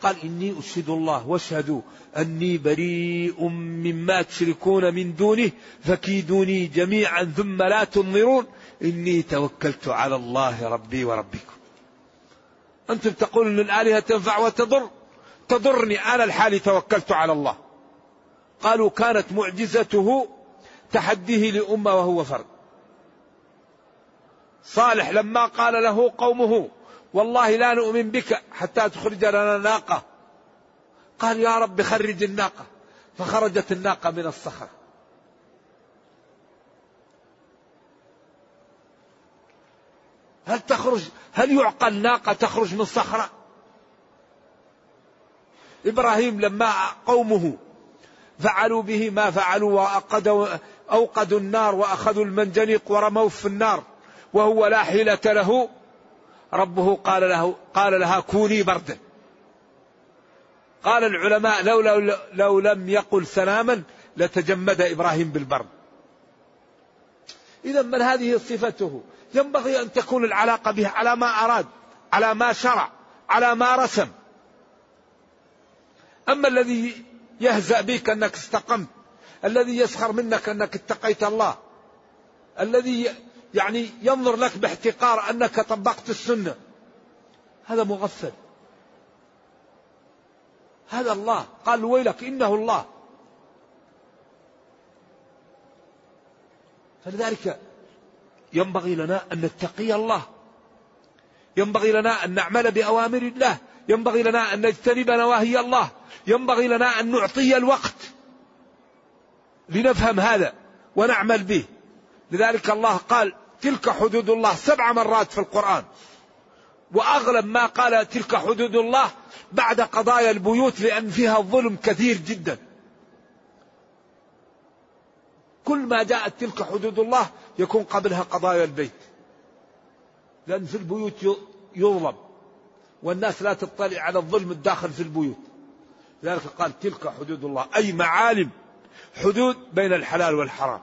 قال 0.00 0.16
إني 0.24 0.58
أشهد 0.58 0.88
الله 0.88 1.28
واشهدوا 1.28 1.80
أني 2.16 2.58
بريء 2.58 3.48
مما 3.48 4.22
تشركون 4.22 4.94
من 4.94 5.14
دونه 5.14 5.50
فكيدوني 5.84 6.66
جميعا 6.66 7.24
ثم 7.24 7.62
لا 7.62 7.84
تنظرون. 7.84 8.46
إني 8.82 9.22
توكلت 9.22 9.88
على 9.88 10.16
الله 10.16 10.68
ربي 10.68 11.04
وربكم. 11.04 11.52
أنتم 12.90 13.10
تقولون 13.10 13.52
أن 13.52 13.60
الآلهة 13.60 14.00
تنفع 14.00 14.38
وتضر. 14.38 14.90
تضرني 15.48 15.98
أنا 15.98 16.24
الحالي 16.24 16.58
توكلت 16.58 17.12
على 17.12 17.32
الله. 17.32 17.56
قالوا 18.62 18.90
كانت 18.90 19.32
معجزته 19.32 20.28
تحديه 20.92 21.50
لأمة 21.50 21.94
وهو 21.94 22.24
فرد. 22.24 22.46
صالح 24.64 25.10
لما 25.10 25.46
قال 25.46 25.82
له 25.82 26.12
قومه 26.18 26.68
والله 27.14 27.56
لا 27.56 27.74
نؤمن 27.74 28.10
بك 28.10 28.42
حتى 28.52 28.88
تخرج 28.88 29.24
لنا 29.24 29.58
ناقة. 29.58 30.02
قال 31.18 31.40
يا 31.40 31.58
رب 31.58 31.82
خرج 31.82 32.22
الناقة. 32.22 32.64
فخرجت 33.18 33.72
الناقة 33.72 34.10
من 34.10 34.26
الصخرة. 34.26 34.68
هل 40.46 40.60
تخرج 40.60 41.02
هل 41.32 41.52
يعقل 41.52 41.94
ناقة 41.94 42.32
تخرج 42.32 42.74
من 42.74 42.84
صخرة 42.84 43.30
إبراهيم 45.86 46.40
لما 46.40 46.72
قومه 47.06 47.56
فعلوا 48.38 48.82
به 48.82 49.10
ما 49.10 49.30
فعلوا 49.30 49.72
وأقدوا 49.72 50.46
أوقدوا 50.92 51.38
النار 51.38 51.74
وأخذوا 51.74 52.24
المنجنيق 52.24 52.82
ورموه 52.86 53.28
في 53.28 53.46
النار 53.46 53.82
وهو 54.32 54.66
لا 54.66 54.82
حيلة 54.82 55.20
له. 55.24 55.68
ربه 56.52 56.94
قال 56.94 57.22
له 57.22 57.54
قال 57.74 58.00
لها 58.00 58.20
كوني 58.20 58.62
بردا. 58.62 58.98
قال 60.84 61.04
العلماء 61.04 61.62
لو, 61.62 61.80
لو, 61.80 62.16
لو 62.32 62.60
لم 62.60 62.88
يقل 62.88 63.26
سلاما 63.26 63.82
لتجمد 64.16 64.80
إبراهيم 64.80 65.30
بالبرد. 65.30 65.66
إذا 67.64 67.82
من 67.82 68.02
هذه 68.02 68.36
صفته؟ 68.36 69.02
ينبغي 69.34 69.82
أن 69.82 69.92
تكون 69.92 70.24
العلاقة 70.24 70.70
به 70.70 70.88
على 70.88 71.16
ما 71.16 71.26
أراد 71.26 71.66
على 72.12 72.34
ما 72.34 72.52
شرع 72.52 72.88
على 73.28 73.54
ما 73.54 73.76
رسم. 73.76 74.08
أما 76.28 76.48
الذي 76.48 77.04
يهزأ 77.40 77.80
بك 77.80 78.10
أنك 78.10 78.34
استقمت 78.34 78.88
الذي 79.44 79.76
يسخر 79.76 80.12
منك 80.12 80.48
أنك 80.48 80.74
اتقيت 80.74 81.22
الله 81.22 81.58
الذي 82.60 83.14
يعني 83.54 83.90
ينظر 84.02 84.36
لك 84.36 84.58
باحتقار 84.58 85.30
أنك 85.30 85.60
طبقت 85.60 86.10
السنة 86.10 86.54
هذا 87.64 87.84
مغفل. 87.84 88.32
هذا 90.88 91.12
الله. 91.12 91.46
قال 91.66 91.84
ويلك 91.84 92.24
إنه 92.24 92.54
الله. 92.54 92.86
فلذلك 97.04 97.60
ينبغي 98.52 98.94
لنا 98.94 99.24
أن 99.32 99.40
نتقي 99.40 99.94
الله. 99.94 100.22
ينبغي 101.56 101.92
لنا 101.92 102.24
أن 102.24 102.34
نعمل 102.34 102.70
بأوامر 102.70 103.22
الله. 103.22 103.58
ينبغي 103.88 104.22
لنا 104.22 104.54
أن 104.54 104.66
نجتنب 104.66 105.10
نواهي 105.10 105.60
الله. 105.60 105.90
ينبغي 106.26 106.68
لنا 106.68 107.00
أن 107.00 107.10
نعطي 107.10 107.56
الوقت 107.56 107.94
لنفهم 109.68 110.20
هذا 110.20 110.54
ونعمل 110.96 111.42
به. 111.44 111.64
لذلك 112.30 112.70
الله 112.70 112.96
قال 112.96 113.34
تلك 113.60 113.90
حدود 113.90 114.30
الله 114.30 114.54
سبع 114.54 114.92
مرات 114.92 115.32
في 115.32 115.38
القرآن. 115.38 115.84
وأغلب 116.94 117.46
ما 117.46 117.66
قال 117.66 118.08
تلك 118.08 118.36
حدود 118.36 118.76
الله 118.76 119.10
بعد 119.52 119.80
قضايا 119.80 120.30
البيوت 120.30 120.80
لأن 120.80 121.10
فيها 121.10 121.40
ظلم 121.40 121.76
كثير 121.82 122.16
جدا. 122.16 122.58
كل 125.64 125.78
ما 125.78 126.02
جاءت 126.02 126.40
تلك 126.40 126.62
حدود 126.62 126.98
الله 126.98 127.30
يكون 127.58 127.82
قبلها 127.84 128.22
قضايا 128.22 128.64
البيت. 128.64 128.92
لأن 130.46 130.64
في 130.64 130.74
البيوت 130.74 131.38
يظلم. 131.76 132.16
والناس 133.02 133.42
لا 133.42 133.54
تطلع 133.54 134.00
على 134.00 134.18
الظلم 134.18 134.50
الداخل 134.50 134.90
في 134.90 135.02
البيوت. 135.02 135.38
لذلك 136.22 136.46
قال 136.58 136.80
تلك 136.80 137.08
حدود 137.08 137.44
الله 137.44 137.66
أي 137.76 137.92
معالم 137.92 138.50
حدود 139.14 139.56
بين 139.72 139.92
الحلال 139.92 140.34
والحرام. 140.34 140.80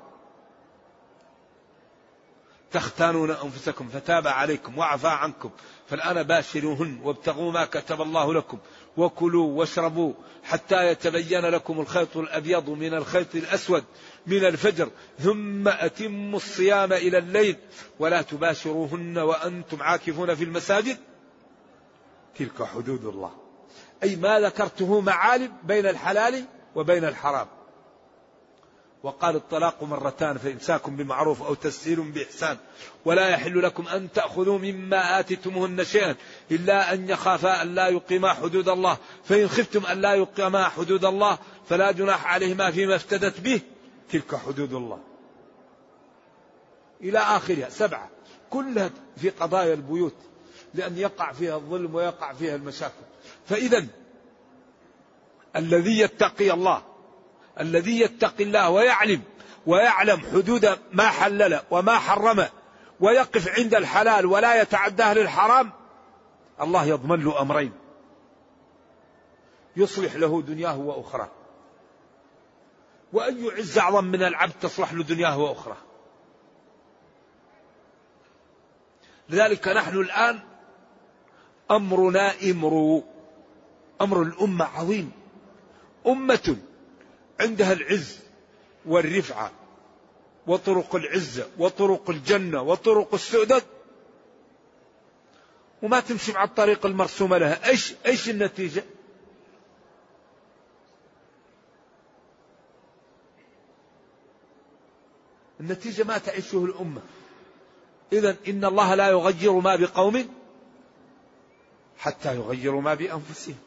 تختانون 2.72 3.32
أنفسكم 3.32 3.90
فتاب 3.90 4.28
عليكم 4.28 4.78
وعفى 4.78 5.08
عنكم. 5.08 5.50
فالآن 5.88 6.24
باشروهن 6.24 7.00
وابتغوا 7.04 7.52
ما 7.52 7.66
كتب 7.66 8.02
الله 8.02 8.34
لكم 8.34 8.58
وكلوا 8.98 9.48
واشربوا 9.48 10.14
حتى 10.44 10.88
يتبين 10.88 11.46
لكم 11.46 11.80
الخيط 11.80 12.18
الأبيض 12.18 12.70
من 12.70 12.94
الخيط 12.94 13.36
الأسود 13.36 13.84
من 14.28 14.46
الفجر 14.46 14.90
ثم 15.20 15.68
أتموا 15.68 16.38
الصيام 16.38 16.94
إلى 16.94 17.18
الليل. 17.18 17.56
ولا 18.00 18.22
تباشروهن 18.22 19.18
وأنتم 19.18 19.84
عاكفون 19.84 20.36
في 20.36 20.44
المساجد. 20.44 20.98
تلك 22.40 22.64
حدود 22.64 23.06
الله. 23.06 23.32
أي 24.04 24.16
ما 24.16 24.40
ذكرته 24.40 25.02
معالم 25.02 25.54
بين 25.64 25.86
الحلال 25.86 26.46
وبين 26.76 27.06
الحرام. 27.06 27.48
وقال 29.04 29.36
الطلاق 29.36 29.84
مرتان 29.84 30.38
فإمساك 30.38 30.90
بمعروف 30.90 31.44
أو 31.44 31.54
تسهيل 31.54 32.02
بإحسان. 32.02 32.58
ولا 33.06 33.30
يحل 33.30 33.64
لكم 33.64 33.88
أن 33.88 34.12
تأخذوا 34.12 34.60
مما 34.60 35.20
آتيتموهن 35.20 35.84
شيئا 35.84 36.16
إلا 36.52 36.94
أن 36.94 37.10
يخافا 37.10 37.62
أن 37.62 37.76
لا 37.76 37.88
يقيما 37.88 38.34
حدود 38.34 38.70
الله. 38.70 38.98
فإن 39.24 39.48
خفتم 39.48 39.86
أن 39.86 40.02
لا 40.02 40.14
يقيما 40.14 40.64
حدود 40.64 41.06
الله 41.06 41.38
فلا 41.70 41.92
جناح 41.92 42.34
عليهما 42.34 42.72
فيما 42.72 42.96
افتدت 42.96 43.40
به 43.40 43.62
تلك 44.12 44.36
حدود 44.36 44.74
الله. 44.74 45.00
إلى 47.02 47.20
آخرها. 47.20 47.70
سبعة. 47.70 48.10
كلها 48.50 48.90
في 49.18 49.30
قضايا 49.30 49.74
البيوت. 49.74 50.29
لأن 50.74 50.98
يقع 50.98 51.32
فيها 51.32 51.56
الظلم 51.56 51.96
ويقع 51.96 52.34
فيها 52.34 52.56
المشاكل. 52.56 53.04
فإذا 53.46 53.88
الذي 55.56 56.00
يتقي 56.00 56.52
الله 56.52 56.82
الذي 57.60 58.00
يتقي 58.00 58.44
الله 58.44 58.70
ويعلم 58.70 59.22
ويعلم 59.66 60.20
حدود 60.20 60.80
ما 60.94 61.08
حلل 61.08 61.60
وما 61.72 62.00
حرم 62.00 62.46
ويقف 63.00 63.60
عند 63.60 63.76
الحلال 63.76 64.26
ولا 64.26 64.62
يتعداه 64.62 65.14
للحرام 65.14 65.72
الله 66.62 66.86
يضمن 66.86 67.24
له 67.24 67.42
أمرين. 67.42 67.72
يصلح 69.76 70.16
له 70.16 70.42
دنياه 70.42 70.78
واخراه 70.78 71.30
واي 73.14 73.52
عز 73.58 73.78
أعظم 73.78 74.04
من 74.04 74.24
العبد 74.24 74.54
تصلح 74.62 74.94
له 74.94 75.04
دنياه 75.04 75.38
واخراه 75.38 75.78
لذلك 79.30 79.68
نحن 79.68 79.98
الآن 79.98 80.40
أمرنا 81.72 82.34
إمر. 82.44 83.04
أمر 84.02 84.22
الأمة 84.22 84.66
عظيم. 84.66 85.12
أمة 86.08 86.58
عندها 87.40 87.74
العز 87.74 88.20
والرفعة 88.86 89.52
وطرق 90.48 90.96
العزة 90.96 91.48
وطرق 91.58 92.10
الجنة 92.10 92.62
وطرق 92.62 93.14
السؤدد. 93.14 93.64
وما 95.82 96.00
تمشي 96.00 96.32
مع 96.32 96.44
الطريق 96.44 96.86
المرسومة 96.86 97.38
لها. 97.38 97.70
إيش 97.70 97.94
إيش 98.06 98.30
النتيجة؟ 98.30 98.84
النتيجة 105.60 106.04
ما 106.04 106.18
تعيشه 106.18 106.66
الأمة. 106.66 107.02
إذا 108.14 108.36
إن 108.48 108.66
الله 108.66 108.96
لا 108.96 109.10
يغير 109.10 109.54
ما 109.54 109.76
بقوم 109.76 110.39
حتى 112.00 112.36
يغيروا 112.36 112.82
ما 112.82 112.94
بأنفسهم. 112.94 113.58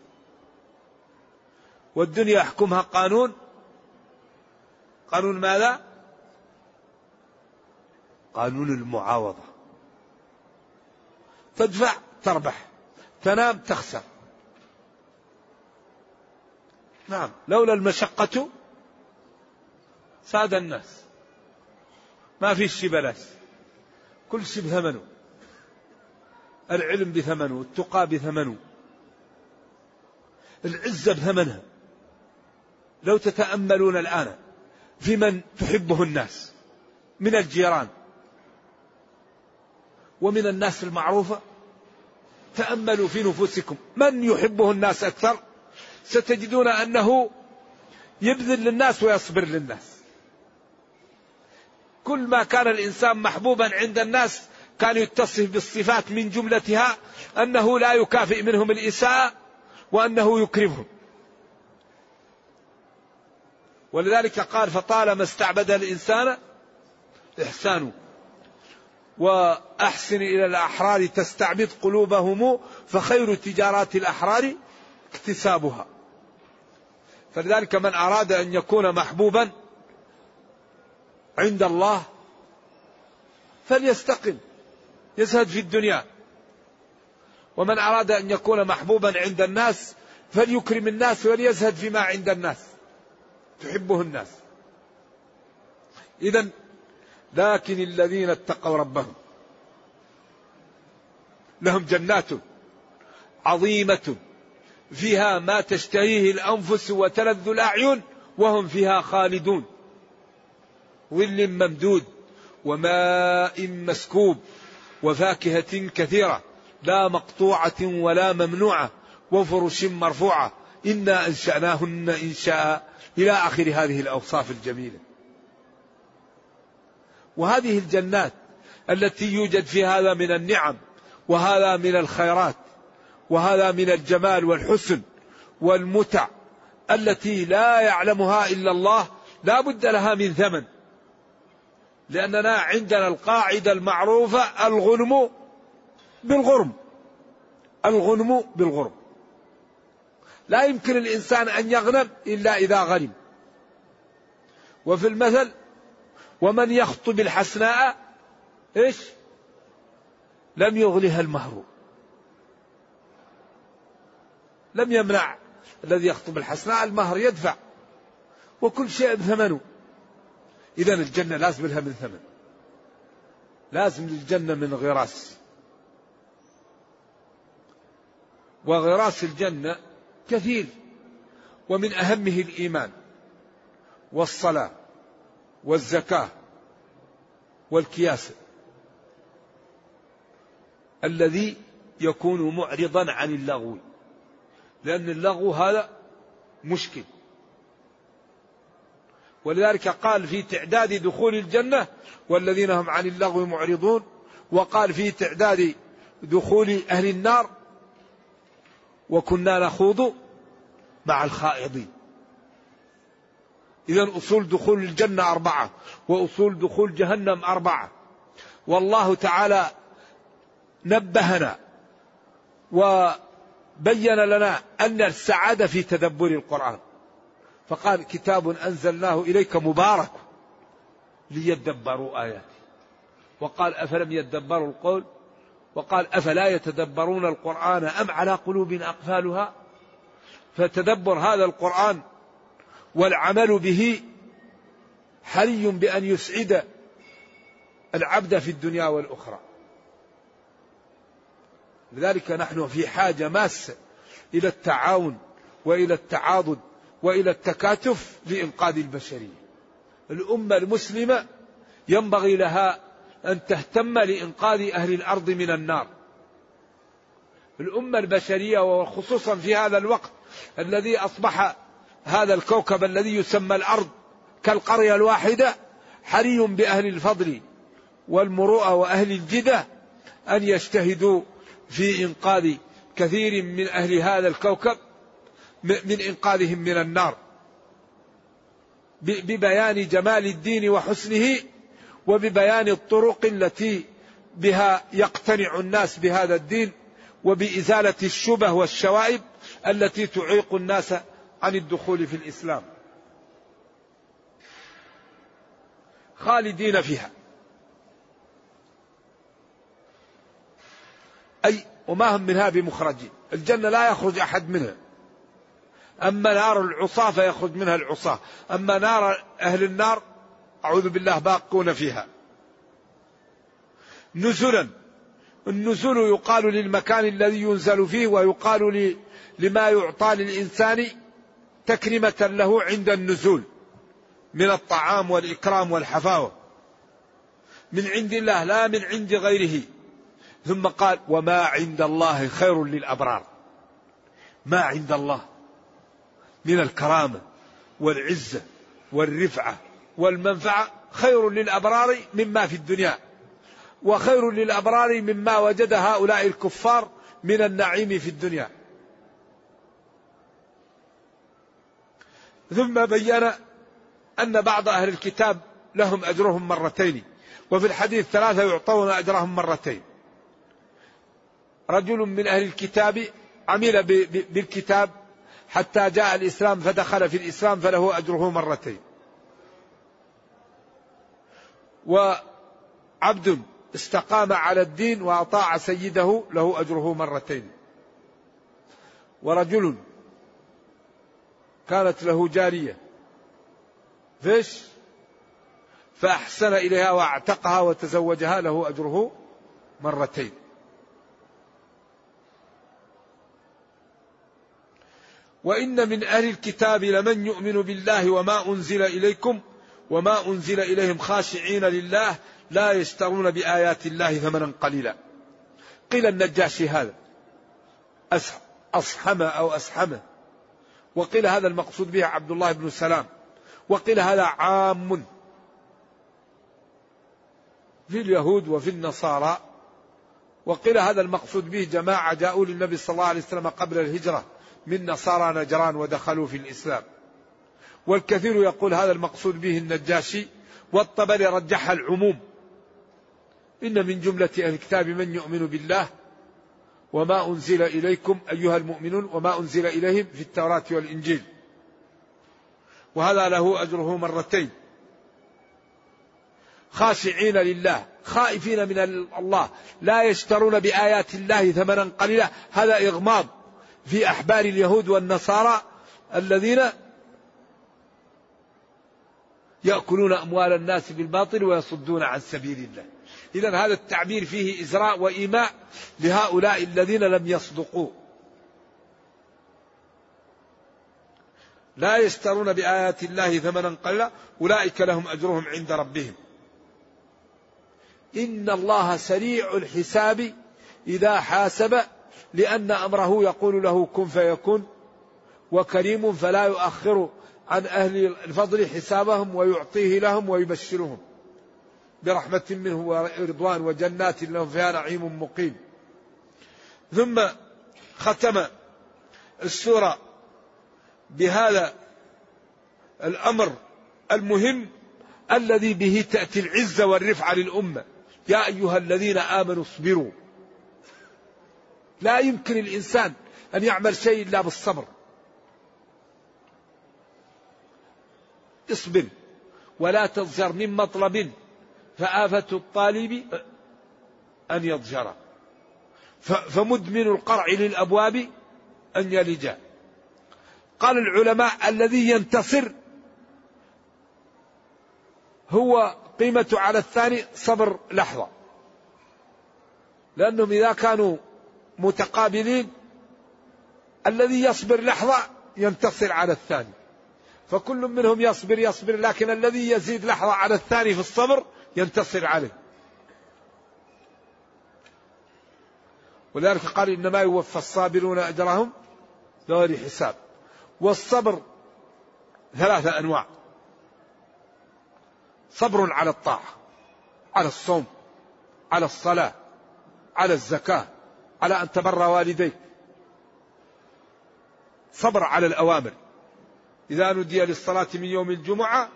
والدنيا 1.94 2.38
يحكمها 2.38 2.80
قانون. 2.80 3.32
قانون 5.10 5.40
ماذا؟ 5.40 5.84
قانون 8.34 8.68
المعاوضة. 8.68 9.44
تدفع 11.56 11.92
تربح. 12.22 12.66
تنام 13.22 13.58
تخسر. 13.58 14.02
نعم 17.08 17.30
لولا 17.48 17.72
المشقة 17.72 18.48
ساد 20.24 20.54
الناس. 20.54 21.02
ما 22.40 22.54
في 22.54 22.68
شيء 22.68 22.90
بلاش 22.90 23.18
كل 24.30 24.46
شيء 24.46 24.62
بثمنه. 24.62 25.11
العلم 26.72 27.12
بثمنه 27.12 27.60
التقى 27.60 28.06
بثمنه. 28.06 28.56
العزة 30.64 31.12
بثمنها. 31.12 31.60
لو 33.02 33.16
تتأملون 33.16 33.96
الآن 33.96 34.36
في 35.00 35.16
من 35.16 35.40
تحبه 35.58 36.02
الناس 36.02 36.52
من 37.20 37.34
الجيران 37.34 37.88
ومن 40.20 40.46
الناس 40.46 40.84
المعروفة 40.84 41.40
تأملوا 42.56 43.08
في 43.08 43.22
نفوسكم. 43.22 43.76
من 43.96 44.24
يحبه 44.24 44.70
الناس 44.70 45.04
أكثر؟ 45.04 45.38
ستجدون 46.04 46.68
أنه 46.68 47.30
يبذل 48.22 48.64
للناس 48.64 49.02
ويصبر 49.02 49.44
للناس. 49.44 49.92
كل 52.04 52.18
ما 52.18 52.42
كان 52.42 52.68
الإنسان 52.68 53.16
محبوبا 53.16 53.74
عند 53.74 53.98
الناس 53.98 54.42
كان 54.82 54.96
يتصف 54.96 55.50
بالصفات 55.50 56.10
من 56.10 56.30
جملتها 56.30 56.96
أنه 57.38 57.78
لا 57.78 57.92
يكافئ 57.92 58.42
منهم 58.42 58.70
الإساءة 58.70 59.32
وأنه 59.92 60.40
يكرمهم. 60.40 60.86
ولذلك 63.92 64.40
قال 64.40 64.70
فطالما 64.70 65.22
استعبد 65.22 65.70
الإنسان 65.70 66.38
إحسانه. 67.42 67.92
وأحسن 69.18 70.16
إلى 70.16 70.46
الأحرار 70.46 71.06
تستعبد 71.06 71.68
قلوبهم 71.82 72.58
فخير 72.88 73.34
تجارات 73.34 73.96
الأحرار 73.96 74.54
اكتسابها. 75.14 75.86
فلذلك 77.34 77.74
من 77.74 77.94
أراد 77.94 78.32
أن 78.32 78.54
يكون 78.54 78.92
محبوبا 78.94 79.50
عند 81.38 81.62
الله 81.62 82.02
فليستقم. 83.68 84.38
يزهد 85.18 85.46
في 85.46 85.60
الدنيا. 85.60 86.04
ومن 87.56 87.78
أراد 87.78 88.10
أن 88.10 88.30
يكون 88.30 88.64
محبوبا 88.64 89.20
عند 89.20 89.40
الناس 89.40 89.94
فليكرم 90.32 90.88
الناس 90.88 91.26
وليزهد 91.26 91.74
فيما 91.74 92.00
عند 92.00 92.28
الناس. 92.28 92.58
تحبه 93.60 94.00
الناس. 94.00 94.28
إذا 96.22 96.48
لكن 97.34 97.80
الذين 97.80 98.30
اتقوا 98.30 98.76
ربهم 98.76 99.12
لهم 101.62 101.84
جنات 101.84 102.28
عظيمة 103.44 104.16
فيها 104.92 105.38
ما 105.38 105.60
تشتهيه 105.60 106.30
الأنفس 106.30 106.90
وتلذ 106.90 107.48
الأعين 107.48 108.02
وهم 108.38 108.68
فيها 108.68 109.00
خالدون. 109.00 109.64
ظل 111.14 111.48
ممدود 111.48 112.04
وماء 112.64 113.66
مسكوب 113.68 114.36
وفاكهة 115.02 115.88
كثيرة 115.88 116.42
لا 116.82 117.08
مقطوعة 117.08 117.82
ولا 117.82 118.32
ممنوعة 118.32 118.90
وفرش 119.30 119.84
مرفوعة. 119.84 120.52
إنا 120.86 121.26
أنشأناهن 121.26 122.08
إنشاء 122.08 122.88
إلى 123.18 123.30
آخر 123.30 123.62
هذه 123.62 124.00
الأوصاف 124.00 124.50
الجميلة. 124.50 124.98
وهذه 127.36 127.78
الجنات 127.78 128.32
التي 128.90 129.32
يوجد 129.32 129.64
في 129.64 129.84
هذا 129.84 130.14
من 130.14 130.32
النعم 130.32 130.76
وهذا 131.28 131.76
من 131.76 131.96
الخيرات 131.96 132.56
وهذا 133.30 133.72
من 133.72 133.90
الجمال 133.90 134.44
والحسن 134.44 135.00
والمتع 135.60 136.28
التي 136.90 137.44
لا 137.44 137.80
يعلمها 137.80 138.46
إلا 138.46 138.70
الله 138.70 139.06
لا 139.44 139.60
بد 139.60 139.86
لها 139.86 140.14
من 140.14 140.34
ثمن. 140.34 140.64
لأننا 142.12 142.52
عندنا 142.52 143.08
القاعدة 143.08 143.72
المعروفة 143.72 144.66
الغنم 144.66 145.30
بالغرم. 146.24 146.72
الغنم 147.84 148.44
بالغرم. 148.56 148.92
لا 150.48 150.64
يمكن 150.64 150.96
الإنسان 150.96 151.48
أن 151.48 151.70
يغنم 151.70 152.08
إلا 152.26 152.56
إذا 152.56 152.82
غنم. 152.82 153.12
وفي 154.86 155.06
المثل 155.06 155.50
ومن 156.40 156.70
يخطب 156.70 157.20
الحسناء 157.20 157.96
إيش؟ 158.76 159.08
لم 160.56 160.76
يغلها 160.76 161.20
المهر. 161.20 161.62
لم 164.74 164.92
يمنع 164.92 165.36
الذي 165.84 166.06
يخطب 166.06 166.38
الحسناء 166.38 166.84
المهر 166.84 167.18
يدفع. 167.18 167.54
وكل 168.62 168.90
شيء 168.90 169.14
بثمنه. 169.14 169.60
إذا 170.78 170.94
الجنة 170.94 171.36
لازم 171.36 171.66
لها 171.66 171.80
من 171.80 171.92
ثمن. 171.92 172.20
لازم 173.72 174.06
للجنة 174.06 174.54
من 174.54 174.74
غراس. 174.74 175.36
وغراس 178.64 179.24
الجنة 179.24 179.76
كثير. 180.30 180.66
ومن 181.68 181.92
أهمه 181.92 182.40
الإيمان 182.40 182.90
والصلاة 184.12 184.70
والزكاة 185.64 186.28
والكياسة 187.70 188.34
الذي 191.04 191.56
يكون 192.00 192.56
معرضا 192.56 193.12
عن 193.12 193.34
اللغو. 193.34 193.78
لأن 194.84 195.10
اللغو 195.10 195.52
هذا 195.52 195.90
مشكل. 196.64 197.02
ولذلك 199.44 199.88
قال 199.88 200.26
في 200.26 200.42
تعداد 200.42 201.02
دخول 201.02 201.34
الجنة 201.34 201.86
والذين 202.28 202.70
هم 202.70 202.90
عن 202.90 203.06
اللغو 203.06 203.46
معرضون 203.46 204.02
وقال 204.52 204.94
في 204.94 205.10
تعداد 205.10 205.74
دخول 206.22 206.80
أهل 206.90 207.06
النار 207.06 207.50
وكنا 209.10 209.58
نخوض 209.58 210.14
مع 211.06 211.24
الخائضين. 211.24 211.88
إذا 213.88 214.08
أصول 214.16 214.48
دخول 214.48 214.82
الجنة 214.82 215.30
أربعة 215.32 215.70
وأصول 216.08 216.58
دخول 216.58 216.94
جهنم 216.94 217.44
أربعة. 217.44 217.90
والله 218.66 219.14
تعالى 219.14 219.70
نبهنا 220.84 221.58
وبين 222.72 224.14
لنا 224.14 224.60
أن 224.80 225.02
السعادة 225.02 225.66
في 225.66 225.82
تدبر 225.82 226.26
القرآن. 226.26 226.78
فقال 227.72 228.02
كتاب 228.02 228.48
أنزلناه 228.48 229.20
إليك 229.20 229.56
مبارك 229.56 230.10
ليدبروا 231.30 232.22
آياته 232.22 232.42
وقال 233.40 233.74
أفلم 233.74 234.12
يدبروا 234.12 234.68
القول؟ 234.68 235.04
وقال 235.74 236.06
أفلا 236.12 236.48
يتدبرون 236.48 237.26
القرآن 237.26 237.84
أم 237.84 238.10
على 238.10 238.34
قلوب 238.34 238.72
أقفالها؟ 238.72 239.52
فتدبر 240.56 241.18
هذا 241.18 241.44
القرآن 241.44 242.00
والعمل 242.94 243.58
به 243.58 244.00
حري 245.22 245.70
بأن 245.70 246.04
يسعد 246.04 246.64
العبد 247.94 248.38
في 248.38 248.50
الدنيا 248.50 248.86
والأخرى. 248.86 249.38
لذلك 251.92 252.30
نحن 252.30 252.66
في 252.66 252.88
حاجة 252.88 253.28
ماسة 253.28 253.74
إلى 254.34 254.48
التعاون 254.48 255.18
وإلى 255.64 255.94
التعاضد 255.94 256.58
وإلى 257.02 257.30
التكاتف 257.30 258.18
لإنقاذ 258.26 258.76
البشرية. 258.76 259.42
الأمة 260.10 260.56
المسلمة 260.56 261.26
ينبغي 261.88 262.36
لها 262.36 262.80
أن 263.24 263.46
تهتم 263.48 263.98
لإنقاذ 263.98 264.70
أهل 264.70 264.92
الأرض 264.92 265.30
من 265.30 265.50
النار. 265.50 265.86
الأمة 267.60 267.98
البشرية 267.98 268.58
وخصوصا 268.58 269.36
في 269.36 269.56
هذا 269.56 269.78
الوقت 269.78 270.10
الذي 270.58 270.98
أصبح 270.98 271.56
هذا 272.04 272.34
الكوكب 272.34 272.84
الذي 272.84 273.16
يسمى 273.16 273.56
الأرض 273.56 273.88
كالقرية 274.42 274.94
الواحدة 274.94 275.56
حري 276.02 276.38
بأهل 276.38 276.86
الفضل 276.86 277.40
والمروءة 278.08 278.74
وأهل 278.74 279.12
الجدة 279.12 279.66
أن 280.28 280.42
يجتهدوا 280.42 281.22
في 281.68 282.04
إنقاذ 282.04 282.54
كثير 282.96 283.42
من 283.42 283.68
أهل 283.68 283.94
هذا 283.94 284.28
الكوكب. 284.28 284.76
من 285.64 286.00
إنقاذهم 286.00 286.58
من 286.58 286.76
النار. 286.76 287.16
ببيان 289.02 289.88
جمال 289.88 290.26
الدين 290.26 290.70
وحسنه 290.70 291.38
وببيان 292.06 292.68
الطرق 292.68 293.24
التي 293.24 293.84
بها 294.36 294.84
يقتنع 294.92 295.60
الناس 295.60 295.98
بهذا 295.98 296.34
الدين 296.34 296.72
وبإزالة 297.24 297.94
الشبه 298.02 298.52
والشوائب 298.52 299.20
التي 299.66 300.06
تعيق 300.06 300.54
الناس 300.54 300.94
عن 301.42 301.54
الدخول 301.54 302.06
في 302.06 302.16
الإسلام. 302.16 302.62
خالدين 306.16 306.82
فيها. 306.82 307.10
أي 311.44 311.64
وما 311.88 312.16
هم 312.16 312.22
منها 312.22 312.48
بمخرجين. 312.48 313.10
الجنة 313.32 313.68
لا 313.68 313.90
يخرج 313.90 314.18
أحد 314.18 314.50
منها. 314.50 314.81
أما 316.02 316.34
نار 316.34 316.60
العصاة 316.60 317.10
فيخرج 317.10 317.56
منها 317.56 317.74
العصاة. 317.74 318.18
أما 318.50 318.78
نار 318.78 319.24
أهل 319.40 319.64
النار 319.64 320.02
أعوذ 320.64 320.88
بالله 320.88 321.18
باقون 321.18 321.72
فيها. 321.72 322.06
نزلا. 324.14 324.68
النزول 325.48 325.96
يقال 325.96 326.44
للمكان 326.44 327.04
الذي 327.04 327.42
ينزل 327.42 327.86
فيه 327.86 328.06
ويقال 328.06 328.96
لما 329.38 329.70
يعطى 329.70 330.14
للإنسان 330.14 330.86
تكرمة 331.66 332.14
له 332.20 332.62
عند 332.62 332.88
النزول. 332.88 333.42
من 334.34 334.50
الطعام 334.50 335.10
والإكرام 335.10 335.72
والحفاوة. 335.72 336.32
من 337.72 337.86
عند 337.86 338.12
الله 338.12 338.44
لا 338.44 338.68
من 338.68 338.84
عند 338.84 339.14
غيره. 339.14 339.62
ثم 340.46 340.66
قال 340.66 340.98
وما 341.08 341.42
عند 341.42 341.82
الله 341.82 342.28
خير 342.28 342.64
للأبرار. 342.64 343.26
ما 344.46 344.60
عند 344.60 344.92
الله. 344.92 345.31
من 346.44 346.60
الكرامة 346.60 347.20
والعزة 347.80 348.42
والرفعة 348.92 349.56
والمنفعة 349.98 350.70
خير 350.90 351.30
للأبرار 351.30 351.96
مما 352.14 352.46
في 352.46 352.56
الدنيا 352.56 352.98
وخير 353.82 354.30
للأبرار 354.30 355.02
مما 355.02 355.38
وجد 355.38 355.72
هؤلاء 355.72 356.26
الكفار 356.26 356.88
من 357.24 357.42
النعيم 357.42 357.98
في 357.98 358.08
الدنيا. 358.08 358.48
ثم 362.54 362.86
بين 362.86 363.30
أن 364.18 364.40
بعض 364.40 364.68
أهل 364.68 364.88
الكتاب 364.88 365.40
لهم 365.74 366.04
أجرهم 366.04 366.48
مرتين 366.48 367.02
وفي 367.50 367.66
الحديث 367.66 368.06
ثلاثة 368.12 368.42
يعطون 368.42 368.90
أجرهم 368.90 369.34
مرتين. 369.34 369.82
رجل 371.70 371.96
من 371.98 372.26
أهل 372.26 372.42
الكتاب 372.42 373.06
عمل 373.48 373.82
بالكتاب 374.30 374.90
حتى 375.52 375.90
جاء 375.90 376.14
الإسلام 376.14 376.60
فدخل 376.60 377.08
في 377.08 377.16
الإسلام 377.16 377.60
فله 377.60 377.98
أجره 377.98 378.30
مرتين. 378.30 378.80
وعبد 381.86 383.42
استقام 383.74 384.32
على 384.32 384.60
الدين 384.60 385.02
وأطاع 385.02 385.58
سيده 385.58 386.24
له 386.30 386.60
أجره 386.60 386.94
مرتين. 386.94 387.50
ورجل 389.22 389.76
كانت 391.68 392.02
له 392.02 392.28
جارية. 392.28 392.76
فيش؟ 394.22 394.62
فأحسن 395.94 396.52
إليها 396.52 396.90
وأعتقها 396.90 397.60
وتزوجها 397.60 398.40
له 398.40 398.68
أجره 398.68 399.12
مرتين. 399.80 400.41
وإن 405.44 405.88
من 405.88 406.04
أهل 406.04 406.28
الكتاب 406.28 406.84
لمن 406.84 407.26
يؤمن 407.26 407.62
بالله 407.62 408.10
وما 408.10 408.46
أنزل 408.46 408.82
إليكم 408.82 409.40
وما 409.90 410.26
أنزل 410.26 410.60
إليهم 410.60 410.98
خاشعين 410.98 411.64
لله 411.64 412.16
لا 412.50 412.72
يشترون 412.72 413.30
بآيات 413.30 413.86
الله 413.86 414.18
ثمنا 414.18 414.52
قليلا. 414.60 414.96
قيل 415.92 416.06
النجاشي 416.06 416.68
هذا. 416.68 416.94
أصحمه 418.74 419.26
أو 419.26 419.52
أسحمه 419.52 420.00
وقيل 420.94 421.26
هذا 421.26 421.48
المقصود 421.48 421.90
به 421.90 422.04
عبد 422.04 422.30
الله 422.30 422.52
بن 422.52 422.70
سلام. 422.70 423.06
وقيل 423.68 424.00
هذا 424.00 424.22
عام. 424.22 425.04
في 427.88 428.00
اليهود 428.00 428.48
وفي 428.48 428.70
النصارى. 428.70 429.38
وقيل 430.46 430.78
هذا 430.78 431.00
المقصود 431.00 431.50
به 431.50 431.68
جماعة 431.72 432.14
جاءوا 432.14 432.46
للنبي 432.46 432.76
صلى 432.76 432.94
الله 432.94 433.04
عليه 433.04 433.20
وسلم 433.20 433.48
قبل 433.48 433.78
الهجرة. 433.78 434.24
من 434.66 434.90
نصارى 434.90 435.40
نجران 435.40 435.76
ودخلوا 435.76 436.26
في 436.26 436.36
الإسلام. 436.36 436.82
والكثير 437.86 438.36
يقول 438.36 438.74
هذا 438.74 438.92
المقصود 438.92 439.40
به 439.40 439.58
النجاشي 439.58 440.26
والطبري 440.72 441.26
رجح 441.26 441.70
العموم. 441.70 442.18
إن 443.62 443.86
من 443.86 444.00
جملة 444.00 444.30
أهل 444.38 444.54
الكتاب 444.54 444.88
من 444.88 445.14
يؤمن 445.14 445.46
بالله 445.46 445.88
وما 446.92 447.26
أنزل 447.26 447.62
إليكم 447.62 448.18
أيها 448.32 448.56
المؤمنون 448.56 449.04
وما 449.12 449.38
أنزل 449.38 449.66
إليهم 449.66 450.06
في 450.14 450.20
التوراة 450.20 450.64
والإنجيل. 450.70 451.22
وهذا 452.94 453.28
له 453.28 453.62
أجره 453.62 453.96
مرتين. 453.96 454.50
خاشعين 456.70 457.36
لله 457.36 457.86
خائفين 458.04 458.68
من 458.68 458.78
الله 459.18 459.50
لا 459.82 460.02
يشترون 460.02 460.60
بآيات 460.60 461.14
الله 461.14 461.52
ثمنا 461.52 461.90
قليلا 461.98 462.28
هذا 462.50 462.88
إغماض. 462.88 463.41
في 463.86 464.06
أحبار 464.06 464.44
اليهود 464.44 464.88
والنصارى 464.88 465.62
الذين 466.14 466.60
يأكلون 469.64 470.12
أموال 470.12 470.52
الناس 470.52 470.92
بالباطل 470.92 471.44
ويصدون 471.44 472.02
عن 472.02 472.20
سبيل 472.20 472.58
الله. 472.58 472.84
إذا 473.34 473.56
هذا 473.56 473.74
التعبير 473.74 474.24
فيه 474.24 474.62
إزراء 474.62 474.98
وإيماء 474.98 475.50
لهؤلاء 476.00 476.62
الذين 476.62 477.00
لم 477.00 477.26
يصدقوا. 477.26 477.90
لا 481.76 481.96
يشترون 481.96 482.52
بآيات 482.52 483.02
الله 483.02 483.38
ثمنا 483.38 483.76
قليلا 483.84 484.10
أولئك 484.40 484.80
لهم 484.80 485.08
أجرهم 485.08 485.44
عند 485.46 485.72
ربهم. 485.72 486.14
إن 488.16 488.50
الله 488.50 488.96
سريع 488.96 489.56
الحساب 489.56 490.34
إذا 490.86 491.20
حاسب 491.20 491.80
لأن 492.34 492.70
أمره 492.70 493.22
يقول 493.22 493.62
له 493.62 493.86
كن 493.86 494.06
فيكون 494.06 494.66
وكريم 495.52 496.12
فلا 496.12 496.44
يؤخر 496.44 497.08
عن 497.48 497.66
أهل 497.66 498.16
الفضل 498.24 498.66
حسابهم 498.66 499.34
ويعطيه 499.34 499.98
لهم 499.98 500.28
ويبشرهم 500.28 500.98
برحمة 502.02 502.42
منه 502.50 502.76
ورضوان 502.88 503.60
وجنات 503.60 504.22
لهم 504.22 504.48
فيها 504.48 504.72
نعيم 504.72 505.22
مقيم. 505.22 505.56
ثم 506.92 507.20
ختم 507.98 508.44
السورة 509.42 509.98
بهذا 511.10 511.74
الأمر 513.04 513.52
المهم 514.12 514.68
الذي 515.32 515.74
به 515.74 516.04
تأتي 516.10 516.40
العزة 516.40 516.86
والرفعة 516.86 517.34
للأمة. 517.34 517.84
يا 518.28 518.46
أيها 518.46 518.76
الذين 518.78 519.18
آمنوا 519.18 519.62
اصبروا. 519.62 520.10
لا 522.02 522.18
يمكن 522.18 522.56
الإنسان 522.58 523.12
أن 523.54 523.64
يعمل 523.64 523.96
شيء 523.96 524.22
إلا 524.28 524.40
بالصبر. 524.40 524.84
اصبر 528.72 529.04
ولا 529.80 530.06
تضجر 530.06 530.52
من 530.52 530.70
مطلب 530.70 531.32
فآفة 531.98 532.46
الطالب 532.52 533.24
أن 534.50 534.64
يضجر 534.64 535.14
فمدمن 536.20 537.06
القرع 537.06 537.46
للأبواب 537.46 538.28
أن 538.96 539.12
يلج. 539.12 539.50
قال 540.80 540.98
العلماء 540.98 541.68
الذي 541.68 542.10
ينتصر 542.10 542.72
هو 545.50 545.96
قيمة 546.18 546.46
على 546.52 546.78
الثاني 546.78 547.24
صبر 547.34 547.78
لحظة. 547.90 548.28
لأنهم 550.16 550.52
إذا 550.52 550.72
كانوا 550.72 551.16
متقابلين. 551.82 552.72
الذي 554.06 554.42
يصبر 554.42 554.80
لحظة 554.80 555.16
ينتصر 555.56 556.12
على 556.12 556.32
الثاني. 556.32 556.72
فكل 557.50 557.76
منهم 557.76 558.20
يصبر 558.20 558.58
يصبر 558.58 558.96
لكن 558.96 559.30
الذي 559.30 559.70
يزيد 559.70 560.04
لحظة 560.04 560.32
على 560.32 560.54
الثاني 560.54 560.94
في 560.94 561.00
الصبر 561.00 561.44
ينتصر 561.76 562.26
عليه. 562.26 562.56
ولذلك 566.34 566.64
قال 566.64 566.90
إنما 566.90 567.20
يوفى 567.20 567.56
الصابرون 567.56 568.18
أجرهم 568.18 568.72
بغير 569.48 569.76
حساب. 569.76 570.14
والصبر 570.80 571.42
ثلاثة 572.56 572.98
أنواع. 572.98 573.26
صبر 575.50 575.92
على 575.92 576.10
الطاعة 576.10 576.54
على 577.34 577.48
الصوم 577.48 577.84
على 578.72 578.86
الصلاة 578.86 579.32
على 580.16 580.34
الزكاة. 580.34 580.86
على 581.42 581.62
أن 581.62 581.70
تبر 581.70 582.08
والديك. 582.08 582.52
صبر 584.92 585.24
على 585.24 585.46
الأوامر. 585.46 585.92
إذا 586.90 587.12
نودي 587.12 587.44
للصلاة 587.44 587.86
من 587.94 588.04
يوم 588.04 588.30
الجمعة 588.30 588.88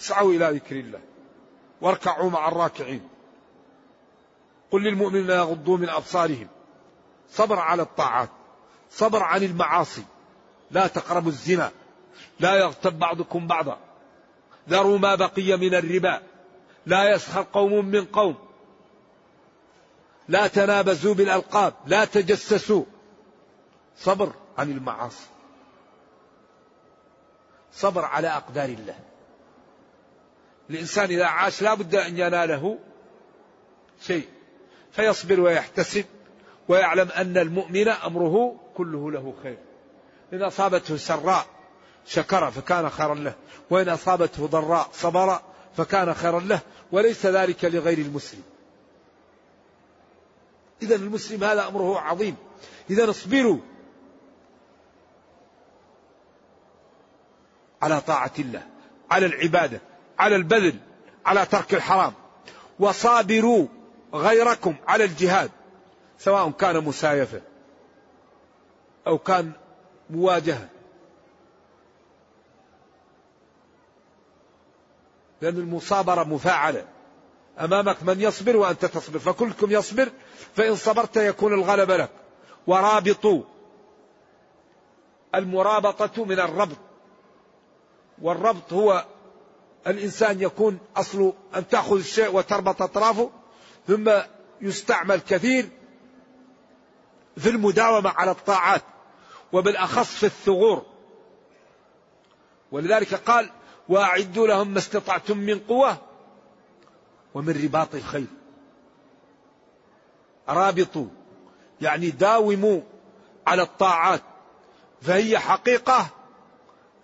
اسعوا 0.00 0.32
إلى 0.32 0.50
ذكر 0.50 0.76
الله. 0.76 1.00
واركعوا 1.80 2.30
مع 2.30 2.48
الراكعين. 2.48 3.08
قل 4.70 4.82
للمؤمنين 4.82 5.30
يغضوا 5.30 5.76
من 5.76 5.88
أبصارهم. 5.88 6.48
صبر 7.30 7.58
على 7.58 7.82
الطاعات. 7.82 8.30
صبر 8.90 9.22
عن 9.22 9.42
المعاصي. 9.42 10.04
لا 10.70 10.86
تقربوا 10.86 11.30
الزنا. 11.30 11.70
لا 12.40 12.54
يغتب 12.54 12.98
بعضكم 12.98 13.46
بعضا. 13.46 13.78
ذروا 14.68 14.98
ما 14.98 15.14
بقي 15.14 15.56
من 15.56 15.74
الربا. 15.74 16.22
لا 16.86 17.14
يسخر 17.14 17.46
قوم 17.52 17.84
من 17.84 18.04
قوم. 18.04 18.43
لا 20.28 20.46
تنابزوا 20.46 21.14
بالألقاب 21.14 21.74
لا 21.86 22.04
تجسسوا. 22.04 22.84
صبر 23.98 24.32
عن 24.58 24.70
المعاصي. 24.70 25.26
صبر 27.72 28.04
على 28.04 28.28
أقدار 28.28 28.68
الله. 28.68 28.98
الإنسان 30.70 31.10
إذا 31.10 31.24
عاش 31.24 31.62
لا 31.62 31.74
بد 31.74 31.94
أن 31.94 32.18
يناله 32.18 32.78
شيء 34.06 34.28
فيصبر 34.92 35.40
ويحتسب 35.40 36.04
ويعلم 36.68 37.08
أن 37.08 37.38
المؤمن 37.38 37.88
أمره 37.88 38.60
كله 38.76 39.10
له 39.10 39.34
خير. 39.42 39.58
إن 40.32 40.42
أصابته 40.42 40.96
سراء 40.96 41.46
شكر 42.06 42.50
فكان 42.50 42.90
خيرا 42.90 43.14
له. 43.14 43.34
وإن 43.70 43.88
أصابته 43.88 44.46
ضراء 44.46 44.88
صبر 44.92 45.40
فكان 45.76 46.14
خيرا 46.14 46.40
له. 46.40 46.60
وليس 46.92 47.26
ذلك 47.26 47.64
لغير 47.64 47.98
المسلم. 47.98 48.42
إذا 50.84 50.94
المسلم 50.94 51.44
هذا 51.44 51.68
أمره 51.68 52.00
عظيم. 52.00 52.36
إذا 52.90 53.10
اصبروا 53.10 53.58
على 57.82 58.00
طاعة 58.00 58.32
الله 58.38 58.66
على 59.10 59.26
العبادة 59.26 59.80
على 60.18 60.36
البذل 60.36 60.78
على 61.26 61.46
ترك 61.46 61.74
الحرام. 61.74 62.12
وصابروا 62.78 63.66
غيركم 64.14 64.74
على 64.88 65.04
الجهاد 65.04 65.50
سواء 66.18 66.50
كان 66.50 66.84
مسايفة 66.84 67.40
أو 69.06 69.18
كان 69.18 69.52
مواجهة. 70.10 70.68
لأن 75.42 75.56
المصابرة 75.56 76.24
مفاعلة. 76.24 76.93
أمامك 77.60 78.02
من 78.02 78.20
يصبر 78.20 78.56
وأنت 78.56 78.84
تصبر. 78.84 79.18
فكلكم 79.18 79.70
يصبر 79.70 80.08
فإن 80.56 80.76
صبرت 80.76 81.16
يكون 81.16 81.52
الغلب 81.52 81.90
لك. 81.90 82.10
ورابطوا 82.66 83.42
المرابطة 85.34 86.24
من 86.24 86.40
الربط. 86.40 86.76
والربط 88.22 88.72
هو 88.72 89.04
الإنسان 89.86 90.42
يكون 90.42 90.78
أصله 90.96 91.34
أن 91.56 91.68
تأخذ 91.68 91.98
الشيء 91.98 92.36
وتربط 92.36 92.82
أطرافه 92.82 93.30
ثم 93.86 94.10
يستعمل 94.60 95.20
كثير 95.20 95.68
في 97.36 97.48
المداومة 97.48 98.10
على 98.10 98.30
الطاعات 98.30 98.82
وبالأخص 99.52 100.14
في 100.14 100.26
الثغور. 100.26 100.86
ولذلك 102.72 103.14
قال 103.14 103.50
وأعدوا 103.88 104.46
لهم 104.46 104.68
ما 104.68 104.78
استطعتم 104.78 105.38
من 105.38 105.58
قوة 105.58 105.98
ومن 107.34 107.64
رباط 107.64 107.94
الخيل. 107.94 108.26
رابطوا 110.48 111.06
يعني 111.80 112.10
داوموا 112.10 112.80
على 113.46 113.62
الطاعات. 113.62 114.22
فهي 115.02 115.38
حقيقة 115.38 116.06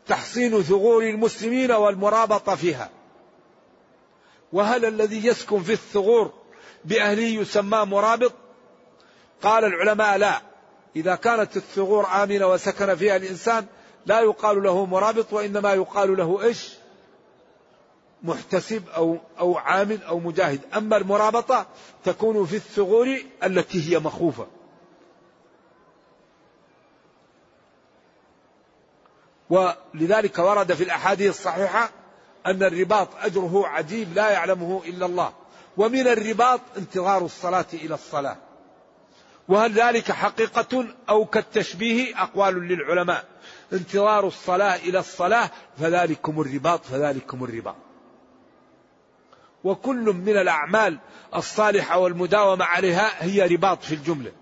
تحصين 0.06 0.62
ثغور 0.62 1.02
المسلمين 1.02 1.72
والمرابطة 1.72 2.54
فيها. 2.54 2.90
وهل 4.52 4.84
الذي 4.84 5.26
يسكن 5.26 5.62
في 5.62 5.72
الثغور 5.72 6.32
بأهله 6.84 7.22
يسمى 7.22 7.84
مرابط؟ 7.84 8.32
قال 9.42 9.64
العلماء 9.64 10.16
لا. 10.16 10.42
إذا 10.96 11.14
كانت 11.14 11.56
الثغور 11.56 12.06
آمنة 12.06 12.46
وسكن 12.46 12.94
فيها 12.94 13.16
الإنسان 13.16 13.66
لا 14.06 14.20
يقال 14.20 14.62
له 14.62 14.86
مرابط 14.86 15.32
وإنما 15.32 15.72
يقال 15.72 16.16
له 16.16 16.42
إيش؟ 16.42 16.79
محتسب 18.22 18.88
أو, 18.88 19.18
أو 19.38 19.58
عامل 19.58 20.02
أو 20.02 20.18
مجاهد. 20.18 20.60
أما 20.76 20.96
المرابطة 20.96 21.66
تكون 22.04 22.46
في 22.46 22.56
الثغور 22.56 23.18
التي 23.44 23.90
هي 23.90 23.98
مخوفة. 23.98 24.46
ولذلك 29.50 30.38
ورد 30.38 30.72
في 30.72 30.84
الأحاديث 30.84 31.30
الصحيحة 31.30 31.90
أن 32.46 32.62
الرباط 32.62 33.08
أجره 33.20 33.66
عجيب 33.66 34.14
لا 34.14 34.30
يعلمه 34.30 34.82
إلا 34.86 35.06
الله. 35.06 35.32
ومن 35.76 36.08
الرباط 36.08 36.60
انتظار 36.76 37.24
الصلاة 37.24 37.66
إلى 37.72 37.94
الصلاة. 37.94 38.36
وهل 39.48 39.72
ذلك 39.72 40.12
حقيقة 40.12 40.84
أو 41.08 41.24
كالتشبيه 41.24 42.22
أقوال 42.22 42.68
للعلماء؟ 42.68 43.24
انتظار 43.72 44.26
الصلاة 44.26 44.76
إلى 44.76 44.98
الصلاة 44.98 45.50
فذلكم 45.78 46.40
الرباط 46.40 46.84
فذلكم 46.84 47.44
الرباط. 47.44 47.89
وكل 49.64 50.14
من 50.26 50.36
الأعمال 50.36 50.98
الصالحة 51.34 51.98
والمداومة 51.98 52.64
عليها 52.64 53.24
هي 53.24 53.46
رباط 53.46 53.82
في 53.82 53.94
الجملة. 53.94 54.32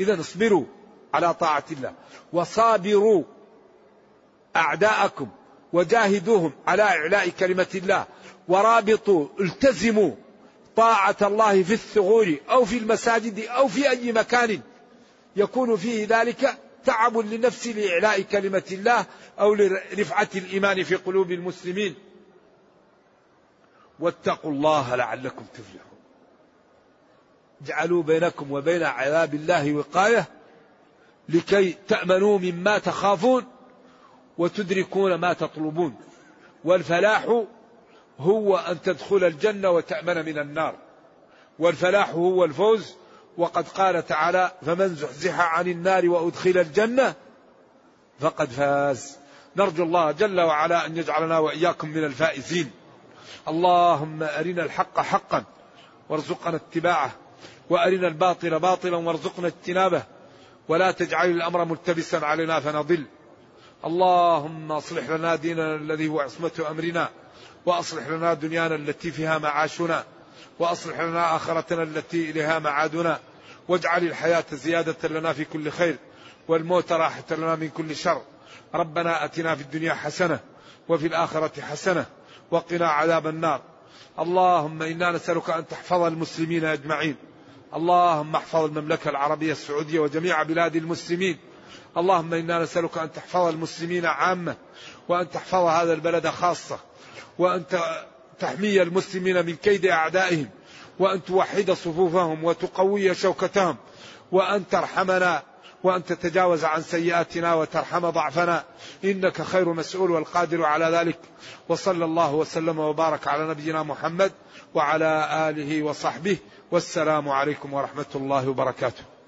إذا 0.00 0.20
اصبروا 0.20 0.64
على 1.14 1.34
طاعة 1.34 1.64
الله 1.72 1.94
وصابروا 2.32 3.24
أعداءكم 4.56 5.28
وجاهدوهم 5.72 6.52
على 6.66 6.82
إعلاء 6.82 7.28
كلمة 7.28 7.66
الله 7.74 8.06
ورابطوا 8.48 9.28
التزموا 9.40 10.10
طاعة 10.76 11.16
الله 11.22 11.62
في 11.62 11.72
الثغور 11.72 12.36
أو 12.50 12.64
في 12.64 12.78
المساجد 12.78 13.40
أو 13.40 13.68
في 13.68 13.90
أي 13.90 14.12
مكان 14.12 14.60
يكون 15.36 15.76
فيه 15.76 16.06
ذلك 16.10 16.58
تعب 16.84 17.18
للنفس 17.18 17.66
لإعلاء 17.66 18.20
كلمة 18.22 18.62
الله 18.72 19.06
أو 19.40 19.54
لرفعة 19.54 20.28
الإيمان 20.34 20.82
في 20.82 20.94
قلوب 20.94 21.32
المسلمين. 21.32 21.94
واتقوا 24.00 24.50
الله 24.50 24.94
لعلكم 24.94 25.44
تفلحون. 25.54 26.00
اجعلوا 27.62 28.02
بينكم 28.02 28.52
وبين 28.52 28.82
عذاب 28.82 29.34
الله 29.34 29.72
وقاية 29.72 30.28
لكي 31.28 31.76
تأمنوا 31.88 32.38
مما 32.38 32.78
تخافون 32.78 33.44
وتدركون 34.38 35.14
ما 35.14 35.32
تطلبون. 35.32 35.96
والفلاح 36.64 37.44
هو 38.18 38.56
أن 38.56 38.82
تدخل 38.82 39.24
الجنة 39.24 39.70
وتأمن 39.70 40.24
من 40.24 40.38
النار. 40.38 40.74
والفلاح 41.58 42.10
هو 42.10 42.44
الفوز. 42.44 42.94
وقد 43.38 43.68
قال 43.68 44.06
تعالى 44.06 44.52
فمن 44.66 44.94
زحزح 44.94 45.40
عن 45.40 45.68
النار 45.68 46.08
وأدخل 46.08 46.58
الجنة 46.58 47.14
فقد 48.20 48.48
فاز. 48.48 49.18
نرجو 49.56 49.84
الله 49.84 50.12
جل 50.12 50.40
وعلا 50.40 50.86
أن 50.86 50.96
يجعلنا 50.96 51.38
وإياكم 51.38 51.88
من 51.88 52.04
الفائزين. 52.04 52.70
اللهم 53.48 54.22
أرنا 54.22 54.64
الحق 54.64 55.00
حقا 55.00 55.44
وارزقنا 56.08 56.56
اتباعه 56.56 57.12
وأرنا 57.70 58.08
الباطل 58.08 58.58
باطلا 58.58 58.96
وارزقنا 58.96 59.46
اجتنابه 59.46 60.02
ولا 60.68 60.90
تجعل 60.90 61.30
الأمر 61.30 61.64
ملتبسا 61.64 62.16
علينا 62.16 62.60
فنضل. 62.60 63.06
اللهم 63.84 64.72
أصلح 64.72 65.10
لنا 65.10 65.36
ديننا 65.36 65.74
الذي 65.74 66.08
هو 66.08 66.20
عصمة 66.20 66.66
أمرنا 66.70 67.08
وأصلح 67.66 68.08
لنا 68.08 68.34
دنيانا 68.34 68.74
التي 68.74 69.10
فيها 69.10 69.38
معاشنا 69.38 70.04
وأصلح 70.58 71.00
لنا 71.00 71.36
آخرتنا 71.36 71.82
التي 71.82 72.30
إليها 72.30 72.58
معادنا 72.58 73.18
واجعل 73.68 74.02
الحياة 74.02 74.44
زيادة 74.52 75.08
لنا 75.08 75.32
في 75.32 75.44
كل 75.44 75.70
خير 75.70 75.96
والموت 76.48 76.92
راحة 76.92 77.24
لنا 77.30 77.56
من 77.56 77.68
كل 77.68 77.96
شر. 77.96 78.22
ربنا 78.74 79.24
أتنا 79.24 79.54
في 79.54 79.62
الدنيا 79.62 79.94
حسنة 79.94 80.40
وفي 80.88 81.06
الآخرة 81.06 81.60
حسنة 81.60 82.06
وقنا 82.50 82.88
عذاب 82.88 83.26
النار. 83.26 83.60
اللهم 84.18 84.82
إنا 84.82 85.10
نسألك 85.10 85.50
أن 85.50 85.66
تحفظ 85.68 86.02
المسلمين 86.02 86.64
أجمعين. 86.64 87.16
اللهم 87.74 88.36
احفظ 88.36 88.64
المملكة 88.64 89.10
العربية 89.10 89.52
السعودية 89.52 90.00
وجميع 90.00 90.42
بلاد 90.42 90.76
المسلمين. 90.76 91.38
اللهم 91.96 92.34
إنا 92.34 92.58
نسألك 92.62 92.98
أن 92.98 93.12
تحفظ 93.12 93.46
المسلمين 93.46 94.06
عامة 94.06 94.56
وأن 95.08 95.30
تحفظ 95.30 95.64
هذا 95.64 95.92
البلد 95.92 96.26
خاصة 96.28 96.78
وأن 97.38 97.62
تحمي 98.38 98.82
المسلمين 98.82 99.46
من 99.46 99.56
كيد 99.56 99.86
أعدائهم 99.86 100.48
وأن 100.98 101.24
توحد 101.24 101.70
صفوفهم 101.70 102.44
وتقوي 102.44 103.14
شوكتهم 103.14 103.76
وأن 104.32 104.68
ترحمنا 104.68 105.42
وأن 105.84 106.04
تتجاوز 106.04 106.64
عن 106.64 106.82
سيئاتنا 106.82 107.54
وترحم 107.54 108.10
ضعفنا. 108.10 108.64
إنك 109.04 109.42
خير 109.42 109.72
مسؤول 109.72 110.10
والقادر 110.10 110.64
على 110.64 110.84
ذلك. 110.84 111.18
وصلى 111.68 112.04
الله 112.04 112.34
وسلم 112.34 112.78
وبارك 112.78 113.28
على 113.28 113.48
نبينا 113.48 113.82
محمد 113.82 114.32
وعلى 114.74 115.28
آله 115.48 115.82
وصحبه. 115.82 116.36
والسلام 116.70 117.28
عليكم 117.28 117.72
ورحمة 117.72 118.06
الله 118.14 118.48
وبركاته. 118.48 119.19